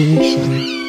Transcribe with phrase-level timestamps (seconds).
[0.00, 0.80] Extinction.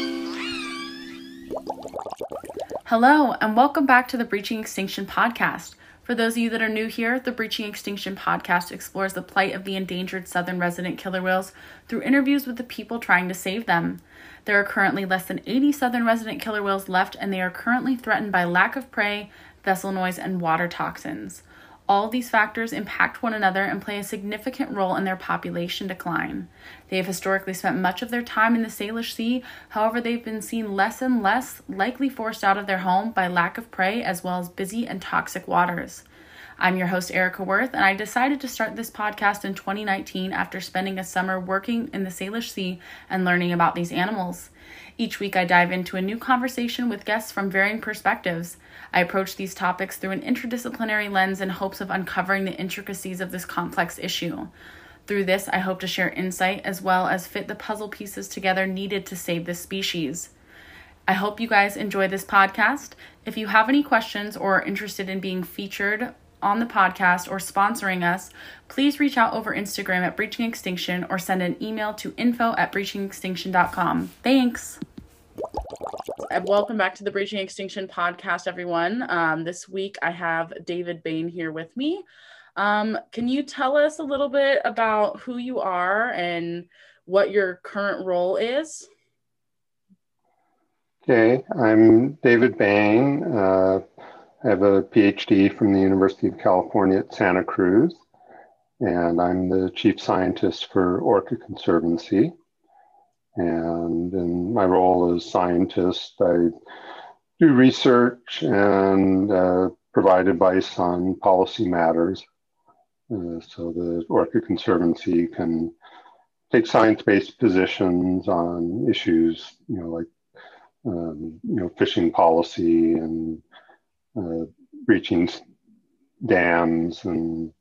[2.86, 5.76] Hello, and welcome back to the Breaching Extinction podcast.
[6.04, 9.54] For those of you that are new here, the Breaching Extinction podcast explores the plight
[9.54, 11.52] of the endangered southern resident killer whales
[11.90, 14.00] through interviews with the people trying to save them.
[14.46, 17.98] There are currently less than 80 southern resident killer whales left, and they are currently
[17.98, 19.30] threatened by lack of prey,
[19.66, 21.44] vessel noise, and water toxins.
[21.92, 26.48] All these factors impact one another and play a significant role in their population decline.
[26.88, 30.42] They have historically spent much of their time in the Salish Sea, however, they've been
[30.42, 34.24] seen less and less, likely forced out of their home by lack of prey as
[34.24, 36.06] well as busy and toxic waters.
[36.58, 40.62] I'm your host, Erica Worth, and I decided to start this podcast in 2019 after
[40.62, 44.50] spending a summer working in the Salish Sea and learning about these animals.
[44.98, 48.56] Each week, I dive into a new conversation with guests from varying perspectives.
[48.94, 53.32] I approach these topics through an interdisciplinary lens in hopes of uncovering the intricacies of
[53.32, 54.48] this complex issue.
[55.08, 58.68] Through this, I hope to share insight as well as fit the puzzle pieces together
[58.68, 60.30] needed to save this species.
[61.08, 62.92] I hope you guys enjoy this podcast.
[63.26, 67.38] If you have any questions or are interested in being featured on the podcast or
[67.38, 68.30] sponsoring us,
[68.68, 72.72] please reach out over Instagram at Breaching Extinction or send an email to info at
[72.72, 74.08] breachingextinction.com.
[74.24, 74.80] Thanks.
[76.40, 79.06] Welcome back to the Breaching Extinction podcast, everyone.
[79.10, 82.04] Um, this week I have David Bain here with me.
[82.56, 86.68] Um, can you tell us a little bit about who you are and
[87.04, 88.88] what your current role is?
[91.04, 93.24] Okay, I'm David Bain.
[93.24, 93.80] Uh,
[94.46, 97.94] I have a PhD from the University of California at Santa Cruz,
[98.80, 102.32] and I'm the chief scientist for Orca Conservancy.
[103.36, 106.50] And in my role as scientist, I
[107.40, 112.24] do research and uh, provide advice on policy matters.
[113.12, 115.74] Uh, so the Orca Conservancy can
[116.52, 120.08] take science-based positions on issues, you know, like
[120.86, 123.42] um, you know, fishing policy and
[124.18, 124.46] uh,
[124.86, 125.30] breaching
[126.26, 127.54] dams and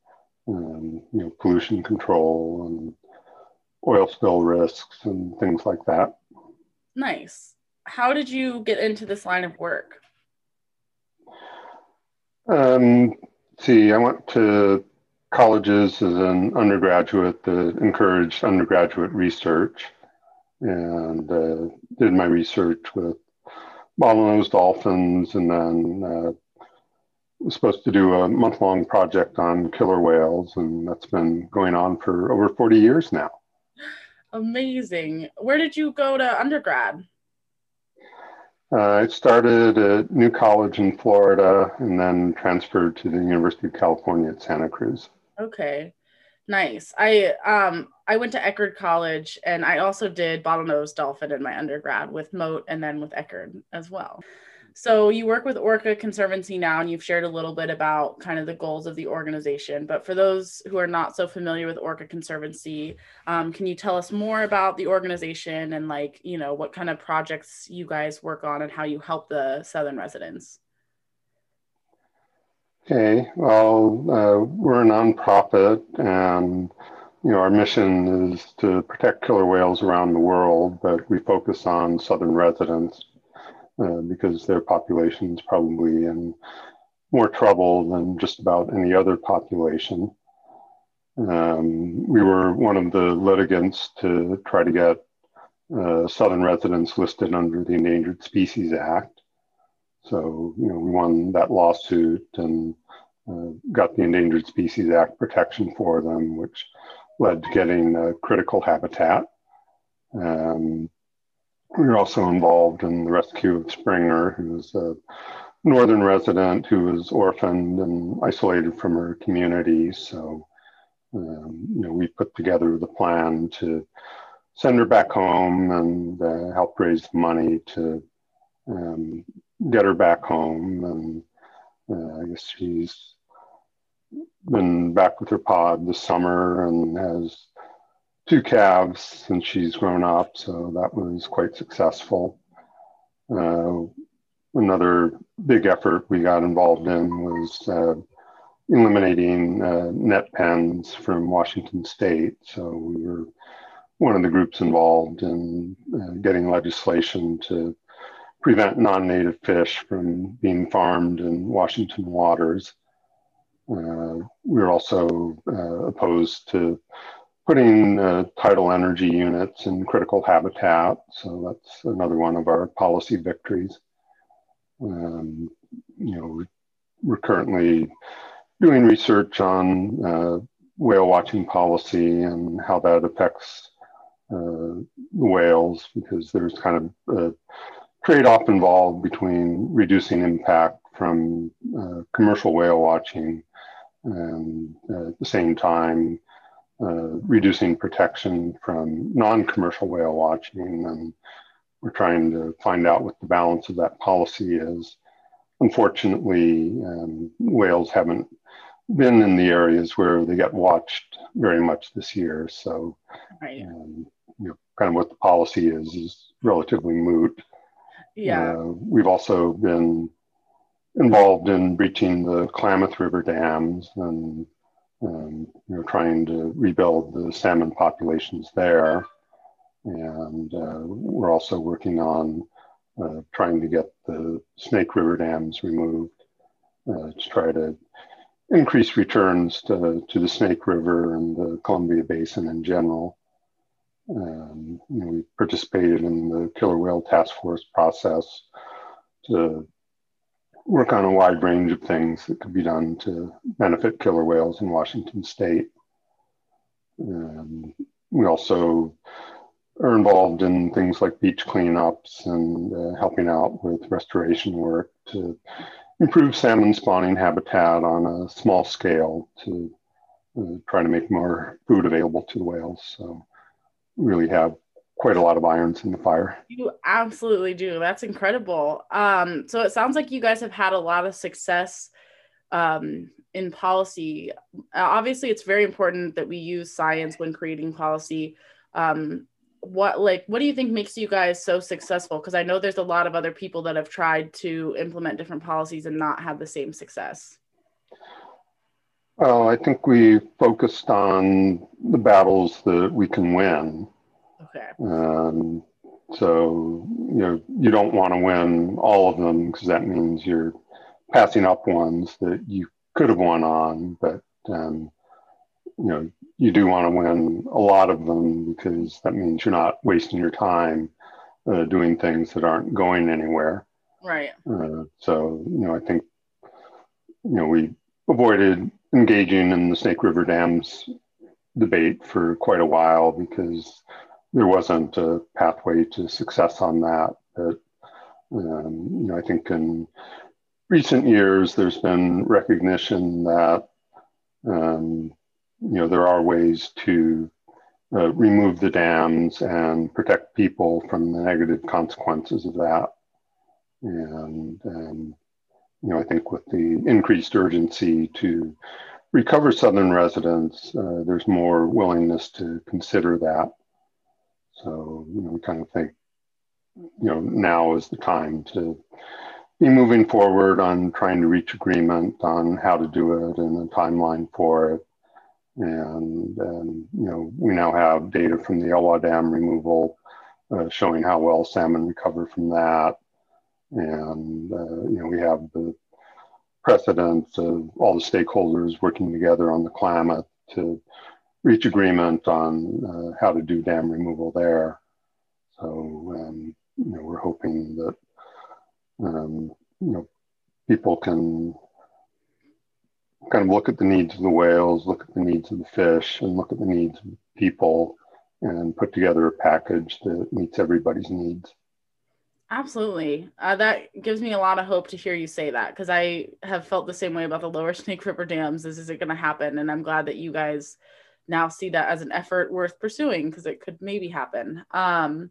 [0.49, 2.95] um, you know, pollution control and
[3.87, 6.19] oil spill risks and things like that.
[6.95, 7.55] Nice.
[7.85, 10.01] How did you get into this line of work?
[12.49, 13.15] Um,
[13.59, 14.85] see, I went to
[15.31, 19.87] colleges as an undergraduate that encouraged undergraduate research
[20.61, 23.17] and uh, did my research with
[24.01, 26.65] bottlenose dolphins and then uh,
[27.39, 31.97] was supposed to do a month-long project on killer whales and that's been going on
[31.99, 33.31] for over 40 years now
[34.33, 35.29] Amazing.
[35.37, 37.05] Where did you go to undergrad?
[38.73, 43.73] uh, i started at new college in florida and then transferred to the university of
[43.73, 45.93] california at santa cruz Okay.
[46.49, 46.93] Nice.
[46.99, 51.57] I um I went to Eckerd College and I also did bottlenose dolphin in my
[51.57, 54.23] undergrad with Mote and then with Eckerd as well.
[54.83, 58.39] So you work with Orca Conservancy now and you've shared a little bit about kind
[58.39, 59.85] of the goals of the organization.
[59.85, 62.97] But for those who are not so familiar with Orca Conservancy,
[63.27, 66.89] um, can you tell us more about the organization and like, you know, what kind
[66.89, 70.61] of projects you guys work on and how you help the Southern residents?
[72.87, 76.71] Okay, well, uh, we're a nonprofit, and
[77.23, 81.67] you know our mission is to protect killer whales around the world, but we focus
[81.67, 83.05] on southern residents
[83.81, 86.35] uh, because their population is probably in
[87.13, 90.11] more trouble than just about any other population.
[91.17, 94.97] Um, we were one of the litigants to try to get
[95.77, 99.21] uh, southern residents listed under the Endangered Species Act.
[100.05, 102.75] So, you know, we won that lawsuit and
[103.29, 106.67] uh, got the Endangered Species Act protection for them, which
[107.19, 109.25] led to getting uh, critical habitat.
[110.15, 110.89] Um,
[111.79, 114.97] we were also involved in the rescue of Springer, who's a
[115.65, 119.93] northern resident who was orphaned and isolated from her community.
[119.93, 120.47] So,
[121.15, 123.87] um, you know, we put together the plan to
[124.55, 128.03] send her back home and uh, help raise money to
[128.69, 129.25] um,
[129.71, 130.85] get her back home.
[130.85, 131.23] And
[131.91, 133.15] uh, I guess she's
[134.51, 137.37] been back with her pod this summer and has
[138.31, 142.39] two calves since she's grown up, so that was quite successful.
[143.29, 143.81] Uh,
[144.55, 147.95] another big effort we got involved in was uh,
[148.69, 152.35] eliminating uh, net pens from Washington State.
[152.43, 153.25] So we were
[153.99, 157.75] one of the groups involved in uh, getting legislation to
[158.41, 162.75] prevent non-native fish from being farmed in Washington waters.
[163.69, 166.81] Uh, we are also uh, opposed to
[167.51, 170.97] putting uh, tidal energy units in critical habitat.
[171.11, 173.77] So that's another one of our policy victories.
[174.81, 175.49] Um,
[175.99, 176.45] you know,
[177.03, 177.91] we're currently
[178.61, 180.39] doing research on uh,
[180.79, 183.73] whale watching policy and how that affects
[184.33, 187.35] uh, whales because there's kind of a
[188.05, 193.43] trade-off involved between reducing impact from uh, commercial whale watching
[194.05, 196.21] and uh, at the same time
[196.81, 201.13] reducing protection from non-commercial whale watching and
[201.83, 204.97] we're trying to find out what the balance of that policy is.
[205.61, 208.27] Unfortunately, um, whales haven't
[208.97, 212.49] been in the areas where they get watched very much this year.
[212.51, 212.97] So,
[213.41, 213.63] right.
[213.63, 214.07] um,
[214.39, 217.41] you know, kind of what the policy is is relatively moot.
[218.17, 218.53] Yeah.
[218.53, 220.11] Uh, we've also been
[220.97, 224.47] involved in breaching the Klamath River dams and
[225.03, 229.05] um, you know trying to rebuild the salmon populations there.
[229.85, 232.47] And uh, we're also working on
[233.03, 236.13] uh, trying to get the Snake River dams removed
[236.89, 237.77] uh, to try to
[238.51, 243.17] increase returns to, to the Snake River and the Columbia Basin in general.
[244.09, 248.43] Um, we participated in the killer whale task force process
[249.27, 249.67] to
[250.71, 254.61] work on a wide range of things that could be done to benefit killer whales
[254.61, 255.67] in Washington state.
[257.01, 257.75] Um,
[258.13, 258.95] we also
[259.83, 265.37] are involved in things like beach cleanups and uh, helping out with restoration work to
[265.99, 269.75] improve salmon spawning habitat on a small scale to
[270.39, 272.95] uh, try to make more food available to the whales.
[272.97, 273.27] So,
[273.97, 274.55] really have
[275.01, 276.37] quite a lot of irons in the fire.
[276.49, 277.79] You absolutely do.
[277.79, 278.85] That's incredible.
[278.91, 281.89] Um, so it sounds like you guys have had a lot of success
[282.53, 284.31] um, in policy.
[284.55, 288.37] Uh, obviously, it's very important that we use science when creating policy.
[288.75, 289.27] Um,
[289.63, 292.79] what like what do you think makes you guys so successful because i know there's
[292.79, 296.39] a lot of other people that have tried to implement different policies and not have
[296.39, 297.37] the same success
[299.19, 303.87] well i think we focused on the battles that we can win
[304.55, 305.63] okay um,
[306.15, 310.53] so you know you don't want to win all of them because that means you're
[311.13, 314.91] passing up ones that you could have won on but um,
[315.79, 316.11] you know
[316.41, 320.19] you do want to win a lot of them because that means you're not wasting
[320.19, 320.89] your time
[321.47, 323.67] uh, doing things that aren't going anywhere.
[324.03, 324.31] Right.
[324.51, 326.03] Uh, so, you know, I think,
[327.25, 327.75] you know, we
[328.09, 330.89] avoided engaging in the Snake River Dams
[331.59, 333.83] debate for quite a while because
[334.33, 337.17] there wasn't a pathway to success on that.
[337.35, 337.61] But,
[338.33, 339.87] um, you know, I think in
[340.69, 343.69] recent years, there's been recognition that
[344.47, 345.13] um,
[345.61, 347.31] you know, there are ways to
[347.93, 352.89] uh, remove the dams and protect people from the negative consequences of that.
[353.83, 355.15] And, um,
[355.83, 358.57] you know, I think with the increased urgency to
[359.13, 363.53] recover Southern residents, uh, there's more willingness to consider that.
[364.63, 365.93] So, you know, we kind of think,
[366.77, 368.83] you know, now is the time to
[369.59, 373.75] be moving forward on trying to reach agreement on how to do it and a
[373.75, 374.87] timeline for it
[375.57, 379.97] and, and you know, we now have data from the Elwha Dam removal
[380.51, 382.97] uh, showing how well salmon recover from that.
[383.73, 385.75] And, uh, you know, we have the
[386.65, 390.81] precedent of all the stakeholders working together on the Klamath to
[391.43, 394.81] reach agreement on uh, how to do dam removal there.
[395.59, 397.95] So, um, you know, we're hoping that,
[399.07, 400.09] um, you know,
[400.69, 401.55] people can
[403.31, 405.65] kind of look at the needs of the whales, look at the needs of the
[405.75, 407.05] fish, and look at the needs of
[407.37, 407.97] people
[408.43, 411.55] and put together a package that meets everybody's needs.
[412.51, 413.29] Absolutely.
[413.39, 416.29] Uh, that gives me a lot of hope to hear you say that because I
[416.43, 418.65] have felt the same way about the lower Snake River dams.
[418.65, 419.59] Is, is it going to happen?
[419.59, 420.77] And I'm glad that you guys
[421.29, 424.65] now see that as an effort worth pursuing because it could maybe happen.
[424.73, 425.31] Um,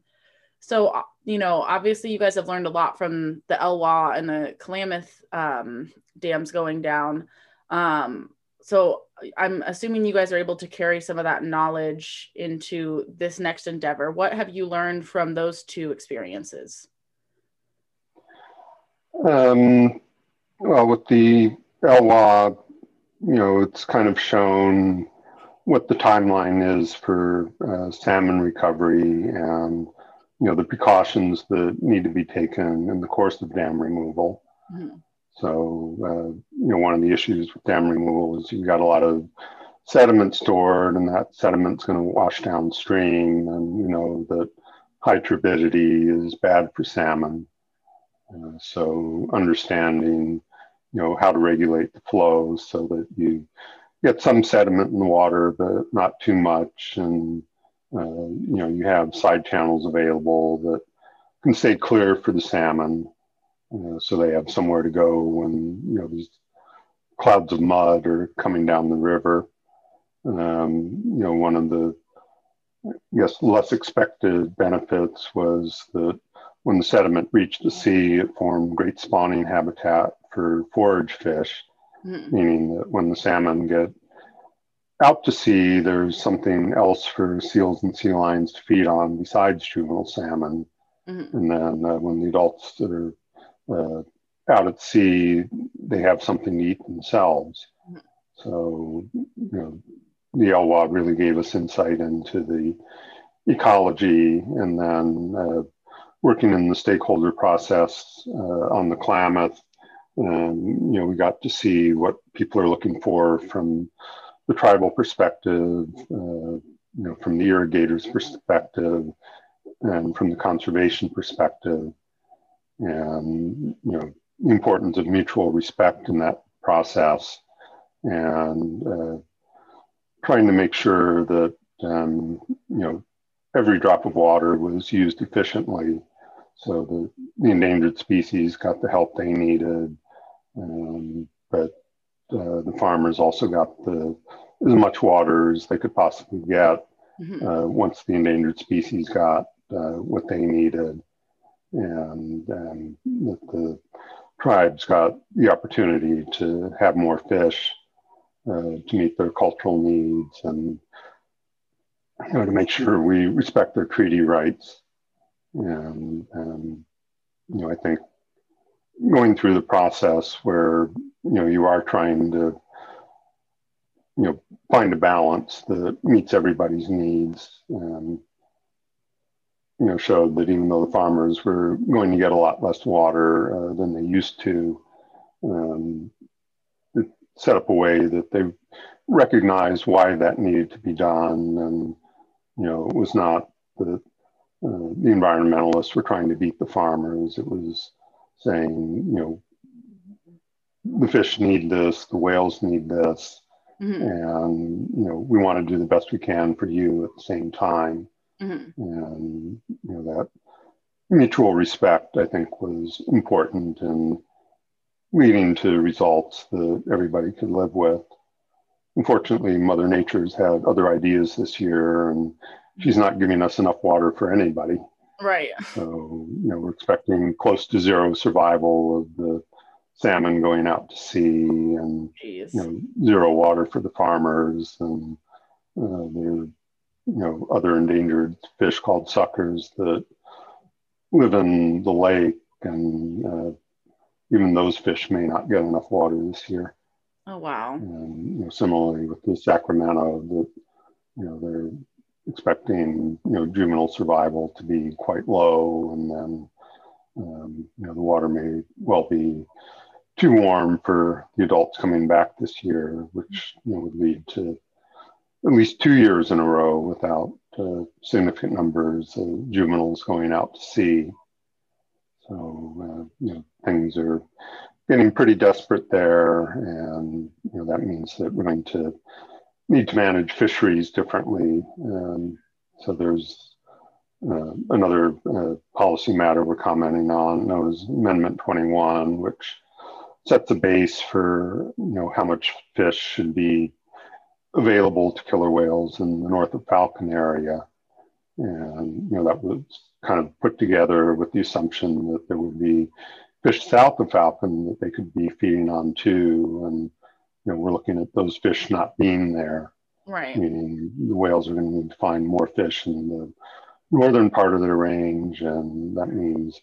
[0.59, 4.27] so, uh, you know, obviously you guys have learned a lot from the Elwha and
[4.27, 7.27] the Klamath um, dams going down.
[7.69, 8.31] Um,
[8.61, 9.03] so
[9.37, 13.67] I'm assuming you guys are able to carry some of that knowledge into this next
[13.67, 14.11] endeavor.
[14.11, 16.87] What have you learned from those two experiences?
[19.27, 20.01] Um,
[20.59, 22.57] well, with the Elwha,
[23.21, 25.07] you know, it's kind of shown
[25.69, 29.85] what the timeline is for uh, salmon recovery and,
[30.39, 34.41] you know, the precautions that need to be taken in the course of dam removal.
[34.73, 34.95] Mm-hmm.
[35.35, 38.85] So, uh, you know, one of the issues with dam removal is you've got a
[38.85, 39.29] lot of
[39.85, 44.49] sediment stored, and that sediment's going to wash downstream, and you know that
[44.99, 47.45] high turbidity is bad for salmon.
[48.33, 50.41] Uh, so, understanding,
[50.93, 53.47] you know, how to regulate the flow so that you
[54.03, 57.43] get some sediment in the water, but not too much, and
[57.95, 60.81] uh, you know, you have side channels available that
[61.43, 63.09] can stay clear for the salmon
[63.73, 66.29] uh, so they have somewhere to go when you know these
[67.19, 69.47] clouds of mud are coming down the river.
[70.25, 71.95] Um, you know, one of the
[73.15, 76.19] guess less expected benefits was that
[76.63, 81.63] when the sediment reached the sea, it formed great spawning habitat for forage fish,
[82.05, 82.35] mm-hmm.
[82.35, 83.91] meaning that when the salmon get
[85.01, 89.67] out to sea, there's something else for seals and sea lions to feed on besides
[89.67, 90.65] juvenile salmon.
[91.07, 91.37] Mm-hmm.
[91.37, 93.13] And then uh, when the adults are
[93.69, 94.03] uh,
[94.51, 95.43] out at sea,
[95.81, 97.67] they have something to eat themselves.
[98.35, 99.81] So, you know,
[100.33, 102.75] the Elwha really gave us insight into the
[103.51, 105.63] ecology and then uh,
[106.21, 109.59] working in the stakeholder process uh, on the Klamath.
[110.19, 113.89] And, you know, we got to see what people are looking for from
[114.47, 119.05] the tribal perspective, uh, you know, from the irrigators' perspective,
[119.81, 121.93] and from the conservation perspective.
[122.79, 124.13] And you know
[124.45, 127.39] importance of mutual respect in that process
[128.03, 129.17] and uh,
[130.23, 133.03] trying to make sure that um, you know
[133.55, 135.99] every drop of water was used efficiently
[136.55, 139.97] so the, the endangered species got the help they needed
[140.61, 141.71] um, but
[142.31, 144.15] uh, the farmers also got the
[144.67, 146.85] as much water as they could possibly get
[147.21, 147.47] mm-hmm.
[147.47, 151.01] uh, once the endangered species got uh, what they needed
[151.73, 153.79] and, and that the
[154.41, 157.71] tribes got the opportunity to have more fish
[158.49, 160.79] uh, to meet their cultural needs and
[162.27, 164.81] you know, to make sure we respect their treaty rights.
[165.53, 166.85] And, and
[167.47, 167.99] you know, I think
[169.11, 170.89] going through the process where
[171.23, 172.59] you know you are trying to
[174.17, 174.41] you know
[174.71, 178.19] find a balance that meets everybody's needs and
[179.79, 182.85] you know, showed that even though the farmers were going to get a lot less
[182.85, 184.81] water uh, than they used to,
[185.43, 186.11] um,
[187.37, 188.43] set up a way that they
[189.07, 191.95] recognized why that needed to be done, and
[192.57, 194.01] you know, it was not that
[194.65, 197.37] uh, the environmentalists were trying to beat the farmers.
[197.37, 197.93] It was
[198.39, 199.43] saying, you know,
[200.85, 203.41] the fish need this, the whales need this,
[203.81, 204.01] mm-hmm.
[204.01, 207.23] and you know, we want to do the best we can for you at the
[207.23, 208.07] same time.
[208.41, 208.81] Mm-hmm.
[208.81, 210.29] And you know that
[211.09, 214.21] mutual respect, I think, was important in
[215.11, 218.01] leading to results that everybody could live with.
[218.95, 222.33] Unfortunately, Mother Nature's had other ideas this year, and
[222.79, 224.77] she's not giving us enough water for anybody.
[225.21, 225.49] Right.
[225.73, 229.43] So, you know, we're expecting close to zero survival of the
[229.93, 231.29] salmon going out to sea
[231.75, 235.17] and you know, zero water for the farmers and
[235.77, 236.47] uh, they're
[237.05, 240.05] you know other endangered fish called suckers that
[241.11, 243.51] live in the lake, and uh,
[244.31, 246.75] even those fish may not get enough water this year.
[247.27, 247.75] Oh wow!
[247.75, 250.47] And you know, similarly with the Sacramento, that
[251.15, 251.71] you know they're
[252.29, 256.49] expecting you know juvenile survival to be quite low, and then
[257.17, 259.45] um, you know the water may well be
[260.17, 264.59] too warm for the adults coming back this year, which you know, would lead to
[265.45, 270.53] at least two years in a row without uh, significant numbers of juveniles going out
[270.53, 271.11] to sea.
[272.27, 274.21] So uh, you know, things are
[274.89, 278.93] getting pretty desperate there, and you know, that means that we're going to
[279.69, 281.63] need to manage fisheries differently.
[281.83, 282.37] Um,
[282.81, 283.55] so there's
[284.29, 289.57] uh, another uh, policy matter we're commenting on, known as Amendment 21, which
[290.27, 293.73] sets a base for you know how much fish should be
[294.55, 297.65] available to killer whales in the north of Falcon area.
[298.37, 299.61] And, you know, that was
[300.05, 302.87] kind of put together with the assumption that there would be
[303.43, 306.63] fish south of Falcon that they could be feeding on too.
[306.65, 306.91] And
[307.49, 309.71] you know, we're looking at those fish not being there.
[310.05, 310.35] Right.
[310.35, 313.33] Meaning the whales are going to need to find more fish in the
[313.91, 316.61] northern part of their range, and that means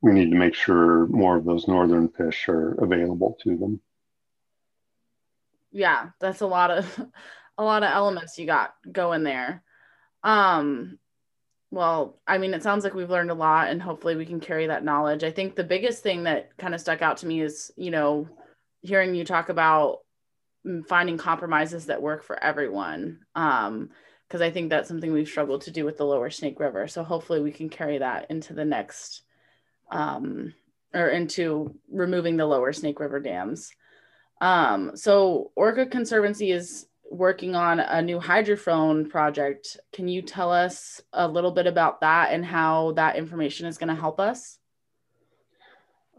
[0.00, 3.80] we need to make sure more of those northern fish are available to them.
[5.70, 7.06] Yeah, that's a lot of
[7.58, 9.62] a lot of elements you got going there.
[10.22, 10.98] Um
[11.70, 14.68] well, I mean, it sounds like we've learned a lot and hopefully we can carry
[14.68, 15.22] that knowledge.
[15.22, 18.26] I think the biggest thing that kind of stuck out to me is, you know,
[18.80, 19.98] hearing you talk about
[20.86, 23.20] finding compromises that work for everyone.
[23.34, 23.90] Um,
[24.28, 26.86] because I think that's something we've struggled to do with the lower Snake River.
[26.86, 29.22] So hopefully we can carry that into the next
[29.90, 30.52] um,
[30.92, 33.70] or into removing the lower Snake River dams.
[34.42, 39.78] Um, so Orca Conservancy is working on a new hydrophone project.
[39.94, 43.88] Can you tell us a little bit about that and how that information is going
[43.88, 44.58] to help us?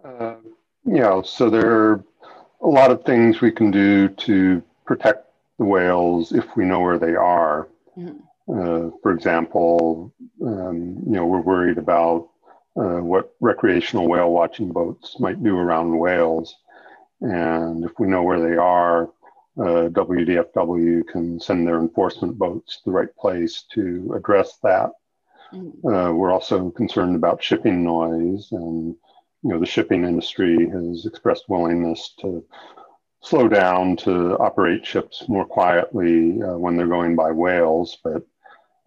[0.03, 0.35] Uh,
[0.83, 2.03] yeah, so there are
[2.61, 6.99] a lot of things we can do to protect the whales if we know where
[6.99, 7.69] they are.
[7.97, 8.17] Mm-hmm.
[8.51, 12.29] Uh, for example, um, you know, we're worried about
[12.75, 16.55] uh, what recreational whale watching boats might do around whales.
[17.21, 19.09] And if we know where they are,
[19.59, 24.91] uh, WDFW can send their enforcement boats to the right place to address that.
[25.53, 25.87] Mm-hmm.
[25.87, 28.95] Uh, we're also concerned about shipping noise, and
[29.43, 32.43] you know the shipping industry has expressed willingness to
[33.21, 38.25] slow down to operate ships more quietly uh, when they're going by whales, but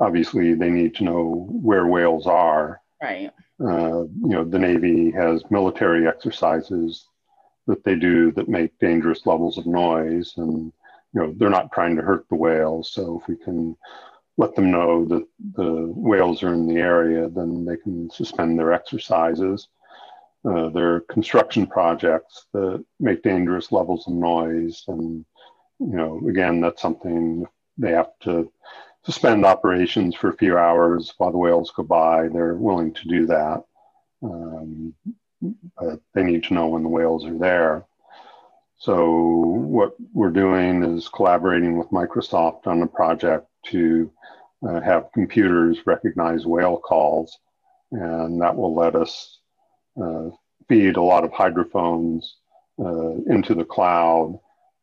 [0.00, 2.80] obviously they need to know where whales are.
[3.02, 3.30] Right.
[3.60, 7.06] Uh, you know, the Navy has military exercises
[7.66, 10.72] that they do that make dangerous levels of noise, and
[11.12, 12.90] you know they're not trying to hurt the whales.
[12.90, 13.76] So if we can
[14.38, 18.72] let them know that the whales are in the area, then they can suspend their
[18.72, 19.68] exercises.
[20.44, 25.24] Uh, there are construction projects that make dangerous levels of noise, and
[25.78, 27.46] you know, again, that's something
[27.78, 28.50] they have to
[29.04, 32.28] suspend operations for a few hours while the whales go by.
[32.28, 33.64] They're willing to do that.
[34.22, 34.94] Um,
[35.76, 37.84] but they need to know when the whales are there.
[38.76, 44.10] So what we're doing is collaborating with Microsoft on a project to
[44.66, 47.38] uh, have computers recognize whale calls,
[47.90, 49.40] and that will let us
[50.68, 52.36] feed a lot of hydrophones
[52.78, 54.38] uh, into the cloud,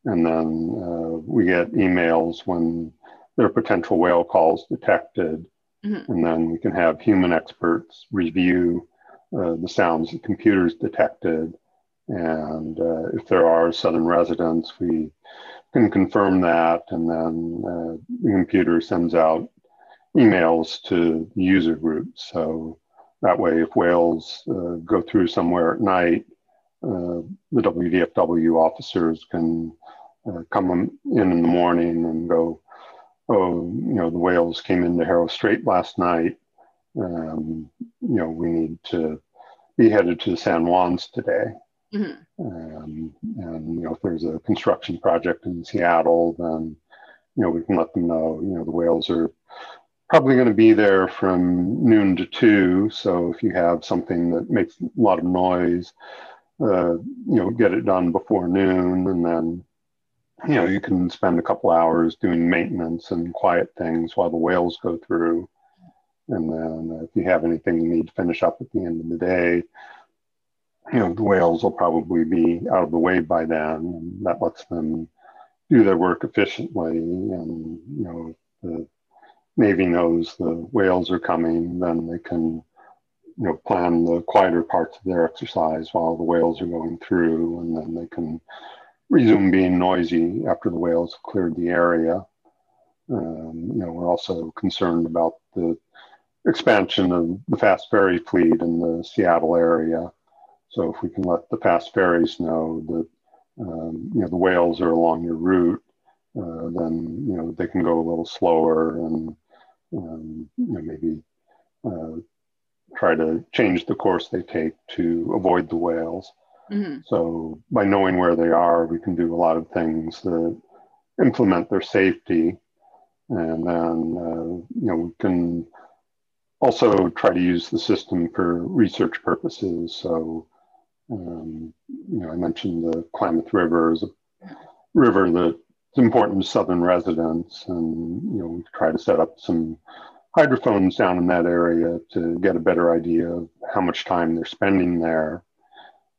[0.05, 2.93] and then uh, we get emails when
[3.35, 5.45] there are potential whale calls detected,
[5.85, 6.11] mm-hmm.
[6.11, 8.87] and then we can have human experts review
[9.37, 11.53] uh, the sounds the computers detected.
[12.07, 15.11] And uh, if there are southern residents, we
[15.73, 16.83] can confirm that.
[16.89, 19.49] And then uh, the computer sends out
[20.17, 22.29] emails to user groups.
[22.31, 22.79] So
[23.21, 26.25] that way, if whales uh, go through somewhere at night,
[26.83, 29.73] uh, the WDFW officers can
[30.51, 32.61] come in in the morning and go,
[33.29, 36.37] oh, you know, the whales came into Haro Strait last night
[36.97, 37.69] um,
[38.01, 39.21] you know, we need to
[39.77, 41.45] be headed to San Juan's today.
[41.93, 42.45] Mm-hmm.
[42.45, 46.75] Um, and, you know, if there's a construction project in Seattle, then,
[47.35, 49.31] you know, we can let them know, you know, the whales are
[50.09, 52.89] probably going to be there from noon to two.
[52.89, 55.93] So if you have something that makes a lot of noise,
[56.59, 59.63] uh, you know, get it done before noon and then,
[60.47, 64.37] you know, you can spend a couple hours doing maintenance and quiet things while the
[64.37, 65.47] whales go through.
[66.29, 69.09] And then if you have anything you need to finish up at the end of
[69.09, 69.63] the day,
[70.91, 73.75] you know, the whales will probably be out of the way by then.
[73.75, 75.07] And that lets them
[75.69, 76.97] do their work efficiently.
[76.97, 78.87] And, you know, the
[79.59, 82.63] Navy knows the whales are coming, then they can,
[83.37, 87.59] you know, plan the quieter parts of their exercise while the whales are going through.
[87.59, 88.39] And then they can
[89.09, 92.25] resume being noisy after the whales have cleared the area.
[93.11, 95.77] Um, you know, we're also concerned about the
[96.47, 100.09] expansion of the fast ferry fleet in the Seattle area.
[100.69, 103.07] So if we can let the fast ferries know that
[103.61, 105.83] um, you know the whales are along your route,
[106.37, 109.35] uh, then you know they can go a little slower and
[109.95, 111.23] um, you know maybe
[111.85, 112.21] uh,
[112.97, 116.31] try to change the course they take to avoid the whales.
[116.71, 116.99] Mm-hmm.
[117.05, 120.61] So by knowing where they are, we can do a lot of things that
[121.21, 122.55] implement their safety,
[123.29, 125.67] and then uh, you know we can
[126.61, 129.95] also try to use the system for research purposes.
[129.95, 130.47] So,
[131.11, 134.09] um, you know, I mentioned the Klamath River is a
[134.93, 135.29] river
[135.89, 139.77] that's important to southern residents, and you know, we try to set up some
[140.35, 144.45] hydrophones down in that area to get a better idea of how much time they're
[144.45, 145.43] spending there.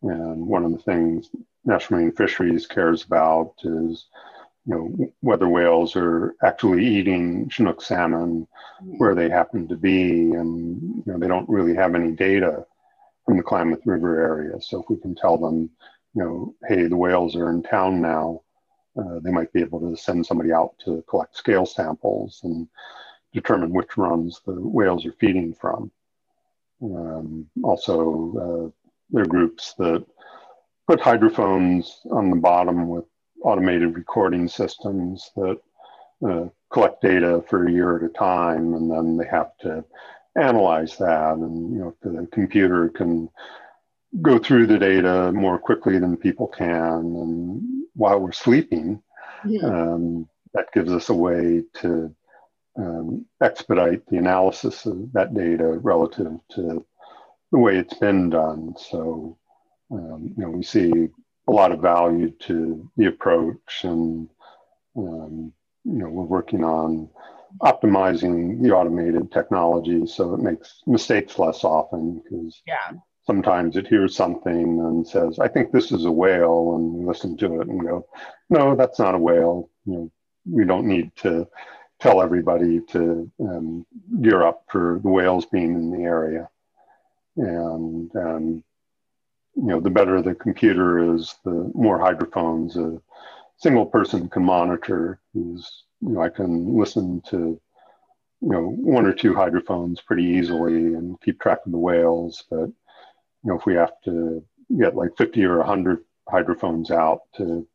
[0.02, 1.30] And one of the things
[1.64, 4.06] National Marine Fisheries cares about is
[4.66, 8.46] you know whether whales are actually eating Chinook salmon
[8.98, 12.66] where they happen to be, and you know they don't really have any data
[13.24, 14.60] from the Klamath River area.
[14.60, 15.70] So if we can tell them,
[16.14, 18.42] you know, hey, the whales are in town now,
[19.00, 22.68] uh, they might be able to send somebody out to collect scale samples and
[23.32, 25.90] determine which runs the whales are feeding from.
[26.82, 30.04] Um, also, uh, there are groups that
[30.86, 33.04] put hydrophones on the bottom with
[33.42, 35.58] automated recording systems that
[36.26, 39.84] uh, collect data for a year at a time, and then they have to
[40.36, 41.34] analyze that.
[41.34, 43.28] And you know, the computer can
[44.20, 49.02] go through the data more quickly than people can, and while we're sleeping,
[49.46, 49.62] yeah.
[49.62, 52.14] um, that gives us a way to
[52.76, 56.84] um, expedite the analysis of that data relative to
[57.52, 58.74] the way it's been done.
[58.78, 59.36] So,
[59.90, 61.08] um, you know, we see
[61.48, 64.28] a lot of value to the approach, and
[64.96, 65.52] um,
[65.84, 67.08] you know, we're working on
[67.62, 72.92] optimizing the automated technology so it makes mistakes less often because yeah.
[73.30, 77.36] Sometimes it hears something and says, "I think this is a whale," and we listen
[77.36, 78.04] to it and go,
[78.48, 80.10] "No, that's not a whale." You know,
[80.50, 81.46] we don't need to
[82.00, 83.86] tell everybody to um,
[84.20, 86.48] gear up for the whales being in the area.
[87.36, 88.64] And, um,
[89.54, 93.00] you know, the better the computer is, the more hydrophones a
[93.58, 95.20] single person can monitor.
[95.36, 97.60] Is, you know, I can listen to,
[98.40, 98.64] you know,
[98.96, 102.42] one or two hydrophones pretty easily and keep track of the whales.
[102.50, 102.70] But,
[103.42, 104.44] you know, if we have to
[104.78, 107.66] get like 50 or 100 hydrophones out to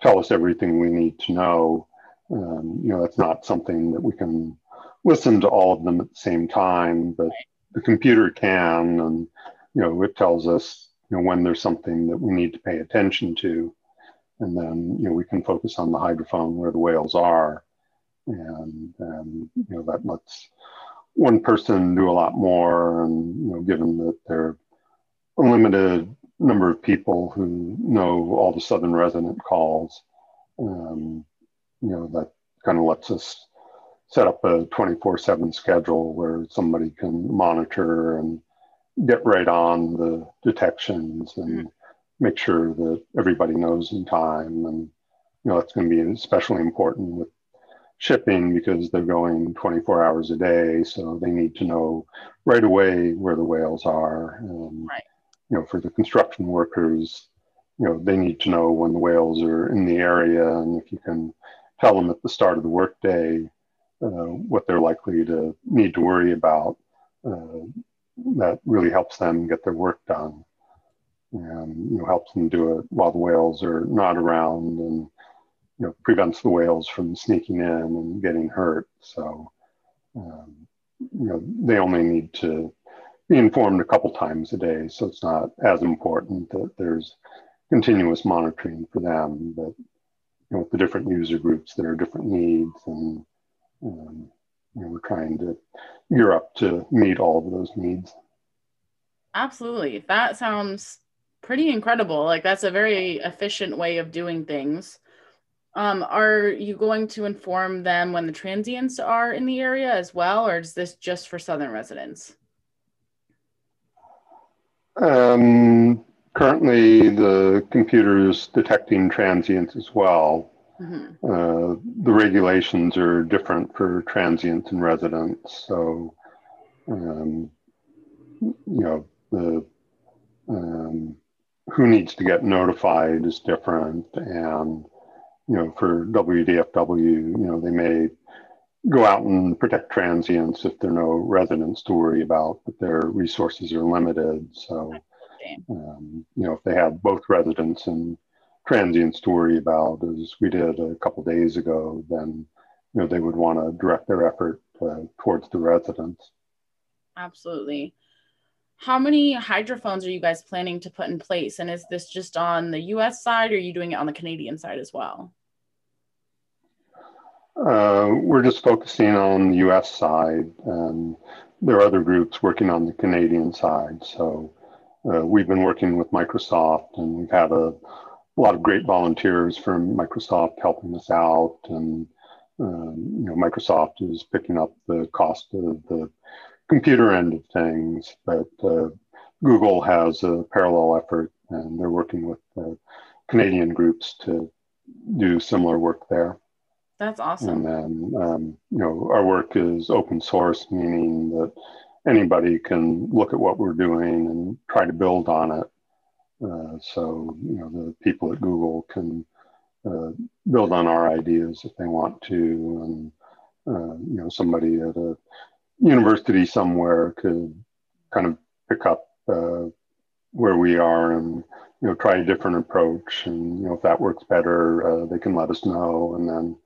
[0.00, 1.88] tell us everything we need to know,
[2.30, 4.56] um, you know, it's not something that we can
[5.04, 7.30] listen to all of them at the same time, but
[7.72, 9.28] the computer can, and
[9.74, 12.78] you know, it tells us, you know, when there's something that we need to pay
[12.78, 13.74] attention to,
[14.40, 17.64] and then you know we can focus on the hydrophone where the whales are,
[18.26, 20.48] and and you know that lets
[21.14, 24.56] one person do a lot more, and you know, given that a
[25.42, 30.02] limited number of people who know all the southern resident calls.
[30.58, 31.24] Um,
[31.80, 32.30] you know, that
[32.64, 33.46] kind of lets us
[34.08, 38.40] set up a 24 7 schedule where somebody can monitor and
[39.06, 41.66] get right on the detections and mm-hmm.
[42.24, 44.64] make sure that everybody knows in time.
[44.66, 44.88] And,
[45.44, 47.28] you know, that's going to be especially important with
[47.98, 50.82] shipping because they're going 24 hours a day.
[50.84, 52.06] So they need to know
[52.44, 54.36] right away where the whales are.
[54.40, 55.02] And, right.
[55.50, 57.28] You know, for the construction workers,
[57.78, 60.58] you know, they need to know when the whales are in the area.
[60.58, 61.32] And if you can
[61.80, 63.48] tell them at the start of the workday
[64.00, 66.76] uh, what they're likely to need to worry about.
[67.24, 67.66] Uh,
[68.36, 70.44] that really helps them get their work done
[71.32, 75.08] and you know helps them do it while the whales are not around and
[75.78, 79.50] you know prevents the whales from sneaking in and getting hurt so
[80.16, 80.54] um,
[80.98, 82.72] you know they only need to
[83.36, 87.16] informed a couple times a day so it's not as important that there's
[87.68, 92.26] continuous monitoring for them but you know, with the different user groups there are different
[92.26, 93.24] needs and
[93.82, 94.30] um,
[94.74, 95.56] you know, we're trying to
[96.10, 98.14] gear up to meet all of those needs.
[99.34, 100.04] Absolutely.
[100.08, 100.98] That sounds
[101.42, 102.24] pretty incredible.
[102.24, 104.98] Like that's a very efficient way of doing things.
[105.74, 110.12] Um, are you going to inform them when the transients are in the area as
[110.12, 112.34] well, or is this just for Southern residents?
[115.00, 120.50] Um, currently the computer is detecting transients as well.
[120.80, 121.24] Mm-hmm.
[121.24, 125.64] Uh, the regulations are different for transients and residents.
[125.66, 126.14] So,
[126.86, 127.50] um,
[128.40, 129.64] you know, the
[130.48, 131.16] um,
[131.72, 134.06] who needs to get notified is different.
[134.14, 134.84] And,
[135.48, 138.08] you know, for WDFW, you know, they may
[138.88, 143.02] go out and protect transients if there are no residents to worry about, but their
[143.06, 144.48] resources are limited.
[144.52, 144.94] So,
[145.70, 148.16] um, you know, if they have both residents and
[148.66, 152.46] transients to worry about, as we did a couple days ago, then
[152.94, 156.30] you know they would want to direct their effort uh, towards the residents.
[157.16, 157.94] Absolutely.
[158.76, 161.58] How many hydrophones are you guys planning to put in place?
[161.58, 164.12] And is this just on the US side or are you doing it on the
[164.12, 165.34] Canadian side as well?
[167.58, 170.50] Uh, we're just focusing on the US side.
[170.64, 171.16] and
[171.60, 174.04] there are other groups working on the Canadian side.
[174.04, 174.52] So
[175.12, 179.56] uh, we've been working with Microsoft and we've had a, a, lot of great volunteers
[179.56, 181.58] from Microsoft helping us out.
[181.64, 182.06] And,
[182.60, 186.08] um, you know, Microsoft is picking up the cost of the
[186.68, 188.90] computer end of things, but uh,
[189.42, 192.74] Google has a parallel effort and they're working with uh,
[193.28, 194.48] Canadian groups to
[195.16, 196.38] do similar work there.
[196.98, 197.64] That's awesome.
[197.64, 201.52] And then, um, you know, our work is open source, meaning that
[202.08, 205.66] anybody can look at what we're doing and try to build on it.
[206.44, 209.24] Uh, so, you know, the people at Google can
[209.88, 210.10] uh,
[210.50, 212.32] build on our ideas if they want to.
[212.84, 213.12] And,
[213.66, 215.16] uh, you know, somebody at a
[215.78, 217.54] university somewhere could
[218.12, 219.66] kind of pick up uh,
[220.32, 221.44] where we are and,
[221.80, 223.26] you know, try a different approach.
[223.26, 226.14] And, you know, if that works better, uh, they can let us know.
[226.16, 226.56] And then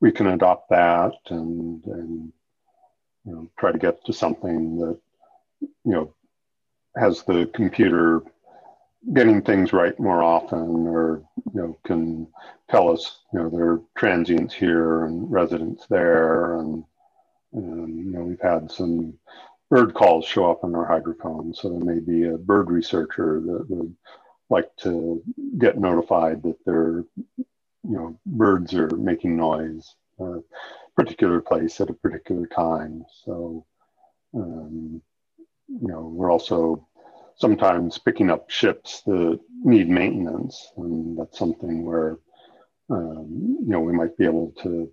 [0.00, 2.32] we can adopt that and, and
[3.24, 4.98] you know, try to get to something that,
[5.60, 6.14] you know,
[6.96, 8.22] has the computer
[9.14, 12.26] getting things right more often or, you know, can
[12.70, 16.58] tell us, you know, there are transients here and residents there.
[16.58, 16.84] And,
[17.52, 19.14] and you know, we've had some
[19.70, 21.54] bird calls show up on our hydrophone.
[21.54, 23.94] So there may be a bird researcher that would
[24.48, 25.22] like to
[25.58, 27.04] get notified that their,
[27.82, 29.94] you know, birds are making noise.
[30.20, 30.40] Uh,
[30.96, 33.04] particular place at a particular time.
[33.24, 33.64] So,
[34.34, 35.00] um,
[35.68, 36.86] you know, we're also
[37.36, 42.18] sometimes picking up ships that need maintenance, and that's something where,
[42.90, 44.92] um, you know, we might be able to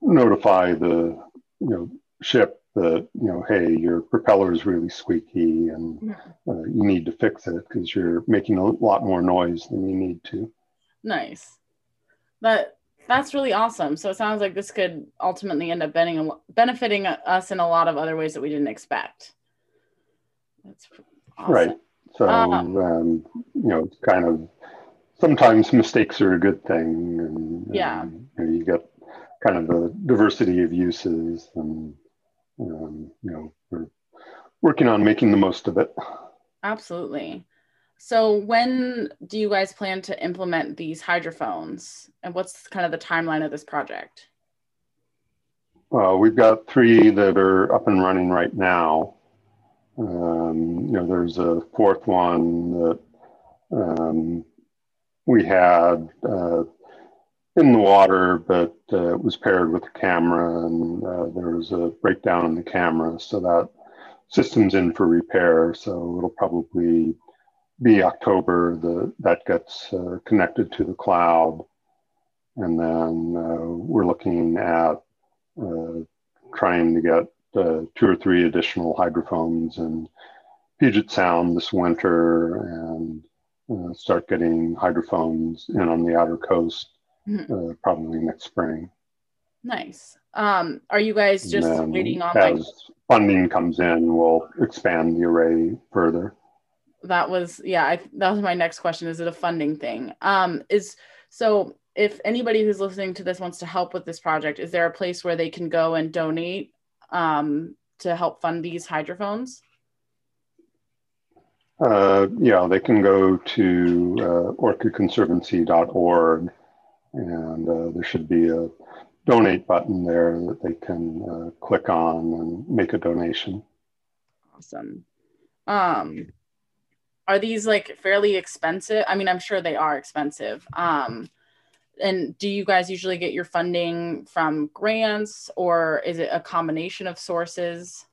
[0.00, 1.22] notify the,
[1.60, 1.90] you know,
[2.22, 6.14] ship that, you know, hey, your propeller is really squeaky and
[6.48, 9.96] uh, you need to fix it because you're making a lot more noise than you
[9.96, 10.50] need to.
[11.02, 11.58] Nice.
[12.40, 12.76] That
[13.06, 13.96] that's really awesome.
[13.96, 17.96] So it sounds like this could ultimately end up benefiting us in a lot of
[17.96, 19.32] other ways that we didn't expect.
[20.64, 20.88] That's
[21.36, 21.52] awesome.
[21.52, 21.76] right.
[22.16, 24.48] So um, um, you know, it's kind of
[25.18, 28.84] sometimes mistakes are a good thing, and yeah, um, you, know, you, get
[29.44, 31.94] kind of a diversity of uses, and
[32.60, 33.86] um, you know, we're
[34.62, 35.94] working on making the most of it.
[36.62, 37.44] Absolutely.
[38.02, 43.06] So when do you guys plan to implement these hydrophones and what's kind of the
[43.06, 44.28] timeline of this project?
[45.90, 49.16] Well, we've got three that are up and running right now.
[49.98, 52.98] Um, you know, there's a fourth one that
[53.70, 54.46] um,
[55.26, 56.64] we had uh,
[57.56, 61.70] in the water, but uh, it was paired with a camera, and uh, there was
[61.72, 63.68] a breakdown in the camera, so that
[64.28, 65.74] system's in for repair.
[65.74, 67.14] So it'll probably
[67.82, 71.64] be October the, that gets uh, connected to the cloud.
[72.56, 75.00] And then uh, we're looking at
[75.60, 76.04] uh,
[76.54, 77.24] trying to get
[77.56, 80.08] uh, two or three additional hydrophones in
[80.78, 83.22] Puget Sound this winter and
[83.70, 86.90] uh, start getting hydrophones in on the outer coast
[87.26, 87.72] mm-hmm.
[87.82, 88.90] probably next spring.
[89.62, 90.18] Nice.
[90.34, 92.66] Um, are you guys just waiting on as like
[93.08, 96.34] funding comes in, we'll expand the array further
[97.02, 99.08] that was yeah I, that was my next question.
[99.08, 100.12] Is it a funding thing?
[100.22, 100.96] Um is
[101.28, 104.86] so if anybody who's listening to this wants to help with this project is there
[104.86, 106.72] a place where they can go and donate
[107.10, 109.62] um, to help fund these hydrophones?
[111.84, 116.50] Uh, yeah they can go to uh, orcaconservancy.org
[117.12, 118.68] and uh, there should be a
[119.26, 123.62] donate button there that they can uh, click on and make a donation.
[124.56, 125.04] Awesome.
[125.66, 126.32] Um,
[127.30, 129.04] are these like fairly expensive?
[129.06, 130.66] I mean, I'm sure they are expensive.
[130.72, 131.30] Um,
[132.02, 137.06] and do you guys usually get your funding from grants or is it a combination
[137.06, 138.04] of sources?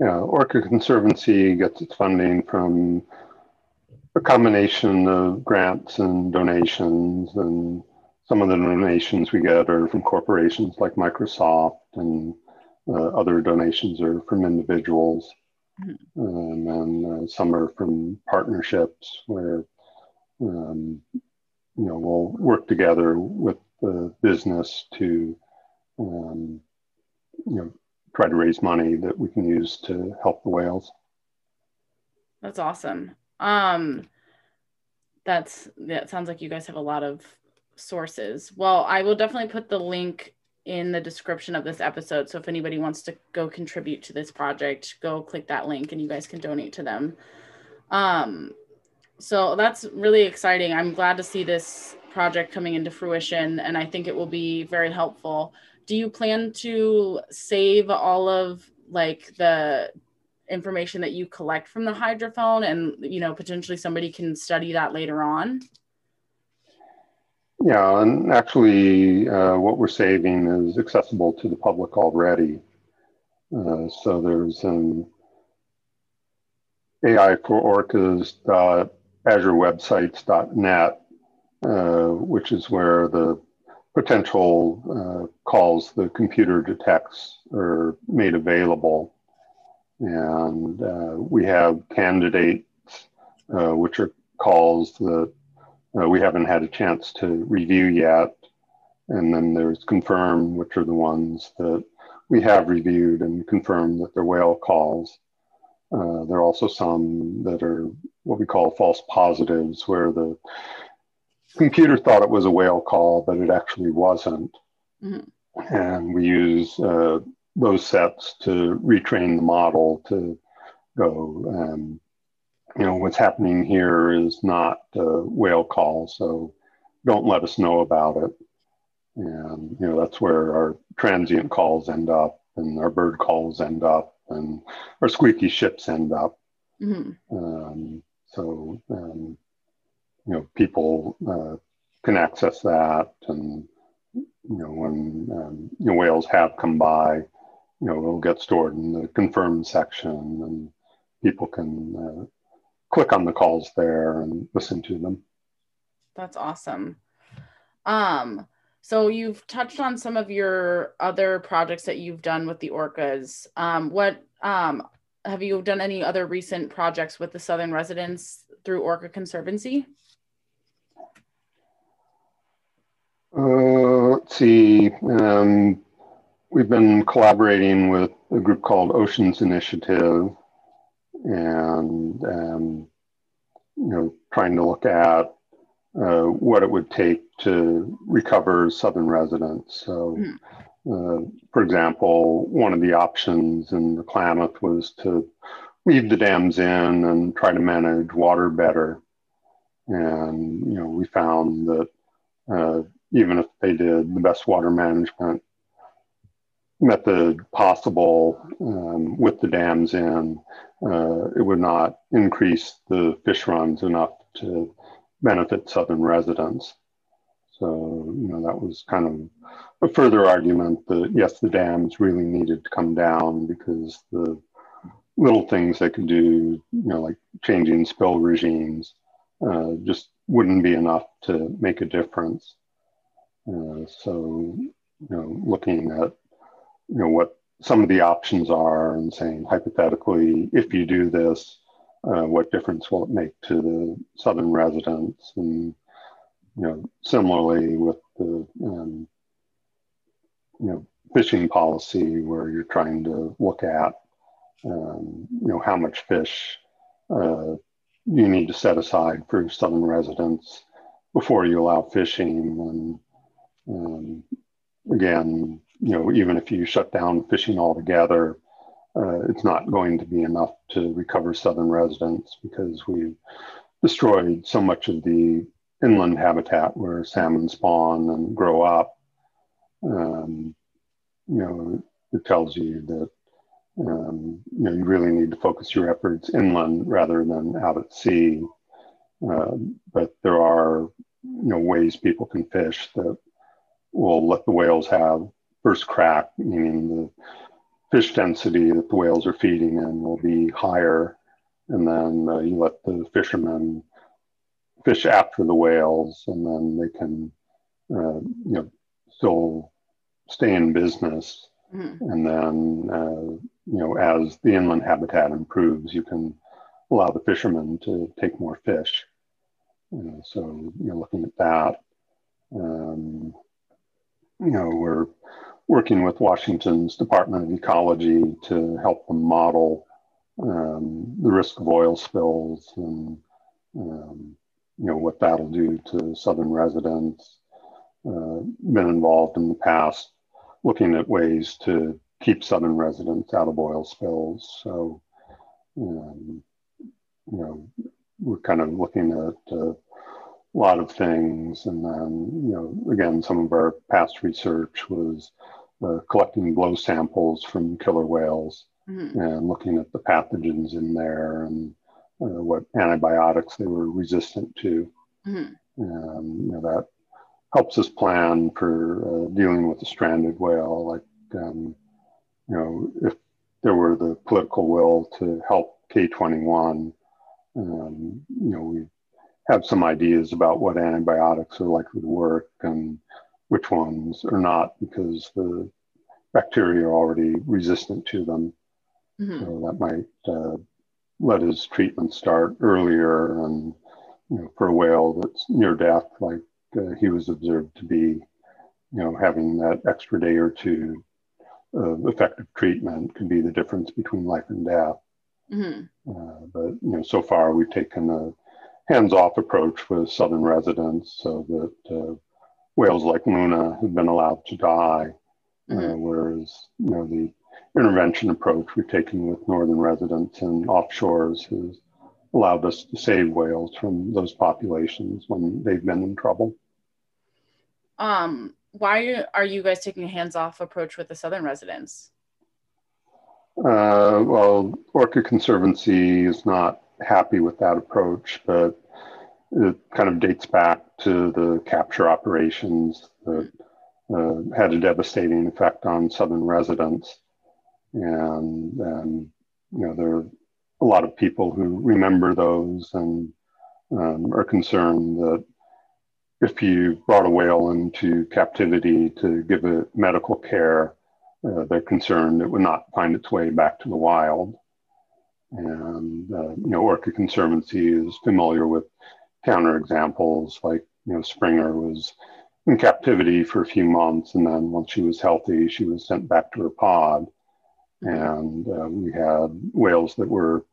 [0.00, 3.02] Yeah, Orca Conservancy gets its funding from
[4.16, 7.28] a combination of grants and donations.
[7.34, 7.82] And
[8.24, 12.34] some of the donations we get are from corporations like Microsoft, and
[12.88, 15.30] uh, other donations are from individuals.
[15.80, 19.64] Um, and uh, some are from partnerships where
[20.40, 25.36] um, you know we'll work together with the business to
[25.98, 26.60] um,
[27.46, 27.72] you know
[28.16, 30.90] try to raise money that we can use to help the whales.
[32.42, 33.14] That's awesome.
[33.38, 34.08] Um,
[35.24, 37.24] that's that sounds like you guys have a lot of
[37.76, 38.52] sources.
[38.56, 40.34] Well, I will definitely put the link
[40.68, 42.28] in the description of this episode.
[42.28, 46.00] So if anybody wants to go contribute to this project, go click that link and
[46.00, 47.16] you guys can donate to them.
[47.90, 48.52] Um,
[49.18, 50.74] so that's really exciting.
[50.74, 54.64] I'm glad to see this project coming into fruition and I think it will be
[54.64, 55.54] very helpful.
[55.86, 59.90] Do you plan to save all of like the
[60.50, 64.92] information that you collect from the hydrophone and you know potentially somebody can study that
[64.92, 65.60] later on?
[67.64, 72.60] Yeah, and actually, uh, what we're saving is accessible to the public already.
[73.56, 75.06] Uh, so there's an
[77.04, 78.34] AI for orcas
[79.26, 81.00] azurewebsites.net,
[81.64, 83.40] uh, which is where the
[83.94, 89.14] potential uh, calls the computer detects are made available.
[90.00, 93.08] And uh, we have candidates,
[93.52, 95.32] uh, which are calls that
[96.00, 98.34] uh, we haven't had a chance to review yet.
[99.08, 101.82] And then there's confirm, which are the ones that
[102.28, 105.18] we have reviewed and confirmed that they're whale calls.
[105.90, 107.88] Uh, there are also some that are
[108.24, 110.36] what we call false positives, where the
[111.56, 114.54] computer thought it was a whale call, but it actually wasn't.
[115.02, 115.74] Mm-hmm.
[115.74, 117.20] And we use uh,
[117.56, 120.38] those sets to retrain the model to
[120.96, 122.00] go, um,
[122.76, 126.54] you know, what's happening here is not a whale call, so
[127.04, 128.30] don't let us know about it.
[129.16, 133.82] And, you know, that's where our transient calls end up and our bird calls end
[133.82, 134.60] up and
[135.00, 136.38] our squeaky ships end up.
[136.80, 137.36] Mm-hmm.
[137.36, 139.36] Um, so, um,
[140.26, 141.56] you know, people uh,
[142.04, 143.14] can access that.
[143.26, 143.66] And,
[144.14, 148.74] you know, when um, you know, whales have come by, you know, it'll get stored
[148.74, 150.70] in the confirmed section and
[151.22, 152.24] people can uh,
[152.90, 155.22] click on the calls there and listen to them.
[156.16, 156.96] That's awesome.
[157.86, 158.46] Um,
[158.80, 163.46] so you've touched on some of your other projects that you've done with the orcas.
[163.56, 164.82] Um, what um,
[165.24, 169.86] have you done any other recent projects with the Southern residents through Orca Conservancy?
[173.36, 174.90] Uh, let's see.
[175.02, 175.82] Um,
[176.50, 180.30] we've been collaborating with a group called Oceans Initiative,
[181.24, 182.88] and um,
[183.76, 185.32] you know, trying to look at
[186.00, 189.82] uh, what it would take to recover southern residents.
[189.84, 190.34] So, mm.
[190.86, 195.28] uh, for example, one of the options in the Klamath was to
[195.86, 196.66] leave the dams in
[197.04, 199.00] and try to manage water better.
[199.86, 201.88] And you know, we found that
[202.52, 205.42] uh, even if they did the best water management
[206.80, 210.38] method possible um, with the dams in,
[210.86, 214.74] uh, it would not increase the fish runs enough to
[215.22, 216.74] benefit southern residents.
[217.58, 219.06] So, you know, that was kind
[219.82, 224.40] of a further argument that yes, the dams really needed to come down because the
[225.16, 228.94] little things they could do, you know, like changing spill regimes,
[229.46, 232.54] uh, just wouldn't be enough to make a difference.
[233.48, 234.72] Uh, so, you
[235.10, 236.12] know, looking at,
[236.88, 241.58] you know, what some of the options are and saying hypothetically, if you do this,
[242.04, 245.32] uh, what difference will it make to the southern residents?
[245.36, 245.74] And,
[246.56, 249.08] you know, similarly with the, um,
[250.60, 253.94] you know, fishing policy where you're trying to look at,
[254.64, 256.58] um, you know, how much fish
[257.10, 257.54] uh,
[258.06, 260.64] you need to set aside for southern residents
[261.12, 263.00] before you allow fishing and
[263.68, 264.24] um,
[264.90, 268.38] again, you know, even if you shut down fishing altogether,
[268.96, 273.14] uh, it's not going to be enough to recover southern residents because we've
[273.82, 275.46] destroyed so much of the
[275.84, 278.98] inland habitat where salmon spawn and grow up.
[279.84, 280.54] Um,
[281.28, 283.10] you know, it tells you that
[283.86, 287.94] um, you know you really need to focus your efforts inland rather than out at
[287.94, 288.42] sea.
[289.22, 289.52] Uh,
[289.92, 290.88] but there are
[291.22, 293.16] you know ways people can fish that
[293.92, 295.28] will let the whales have
[295.62, 297.10] first crack, meaning the
[297.90, 301.16] fish density that the whales are feeding in will be higher.
[301.68, 303.82] And then uh, you let the fishermen
[304.84, 307.32] fish after the whales, and then they can,
[307.94, 308.70] uh, you know,
[309.10, 309.72] still
[310.28, 311.48] stay in business.
[311.74, 312.10] Mm-hmm.
[312.10, 316.34] And then, uh, you know, as the inland habitat improves, you can
[316.90, 319.04] allow the fishermen to take more fish.
[320.24, 321.80] so you're looking at that.
[322.54, 323.34] Um,
[324.40, 325.06] you know, we're
[325.68, 329.86] working with Washington's Department of Ecology to help them model
[330.42, 333.18] um, the risk of oil spills and
[333.76, 334.36] um,
[334.78, 337.38] you know what that'll do to southern residents.
[338.08, 338.40] Uh,
[338.72, 340.12] been involved in the past
[340.64, 344.60] looking at ways to keep southern residents out of oil spills.
[344.62, 345.02] So,
[345.76, 346.42] um,
[347.30, 347.68] you know,
[348.20, 349.76] we're kind of looking at uh, a
[350.54, 351.66] lot of things.
[351.66, 355.32] And then, you know, again, some of our past research was
[355.84, 359.18] uh, collecting blow samples from killer whales mm-hmm.
[359.20, 361.74] and looking at the pathogens in there and
[362.20, 364.90] uh, what antibiotics they were resistant to.
[365.26, 365.52] Mm-hmm.
[365.80, 366.86] And, you know, that
[367.54, 370.86] helps us plan for uh, dealing with a stranded whale.
[370.86, 371.74] Like, um,
[372.48, 373.14] you know, if
[373.62, 376.92] there were the political will to help K21,
[377.56, 378.86] um, you know, we
[379.48, 382.98] have some ideas about what antibiotics are likely to work and
[383.48, 385.70] which ones are not because the
[386.32, 388.52] bacteria are already resistant to them.
[389.20, 389.40] Mm-hmm.
[389.40, 390.56] So that might uh,
[391.20, 393.44] let his treatment start earlier.
[393.44, 393.74] And
[394.30, 396.40] you know, for a whale that's near death, like
[396.76, 398.22] uh, he was observed to be, you
[398.92, 401.04] know, having that extra day or two
[401.74, 404.96] of effective treatment could be the difference between life and death.
[405.52, 406.10] Mm-hmm.
[406.10, 411.44] Uh, but you know, so far we've taken a hands-off approach with southern residents, so
[411.48, 412.14] that uh,
[412.78, 415.08] whales like Luna have been allowed to die,
[415.68, 416.00] uh, mm-hmm.
[416.00, 417.28] whereas you know the
[417.76, 421.80] intervention approach we've taken with northern residents and offshores has
[422.32, 426.54] allowed us to save whales from those populations when they've been in trouble.
[427.98, 432.12] Um, why are you guys taking a hands-off approach with the southern residents?
[433.58, 438.80] Uh, well, Orca Conservancy is not happy with that approach, but
[439.52, 443.50] it kind of dates back to the capture operations that
[444.14, 447.18] uh, had a devastating effect on southern residents.
[447.94, 449.28] And, and,
[449.72, 450.26] you know, there are
[450.80, 453.32] a lot of people who remember those and
[453.90, 455.44] um, are concerned that
[456.40, 460.94] if you brought a whale into captivity to give it medical care,
[461.44, 464.54] uh, they're concerned it would not find its way back to the wild.
[465.52, 468.84] And, uh, you know, Orca Conservancy is familiar with
[469.48, 472.12] counterexamples like, you know, Springer was
[472.66, 476.28] in captivity for a few months, and then once she was healthy, she was sent
[476.28, 477.26] back to her pod.
[478.02, 480.64] And uh, we had whales that were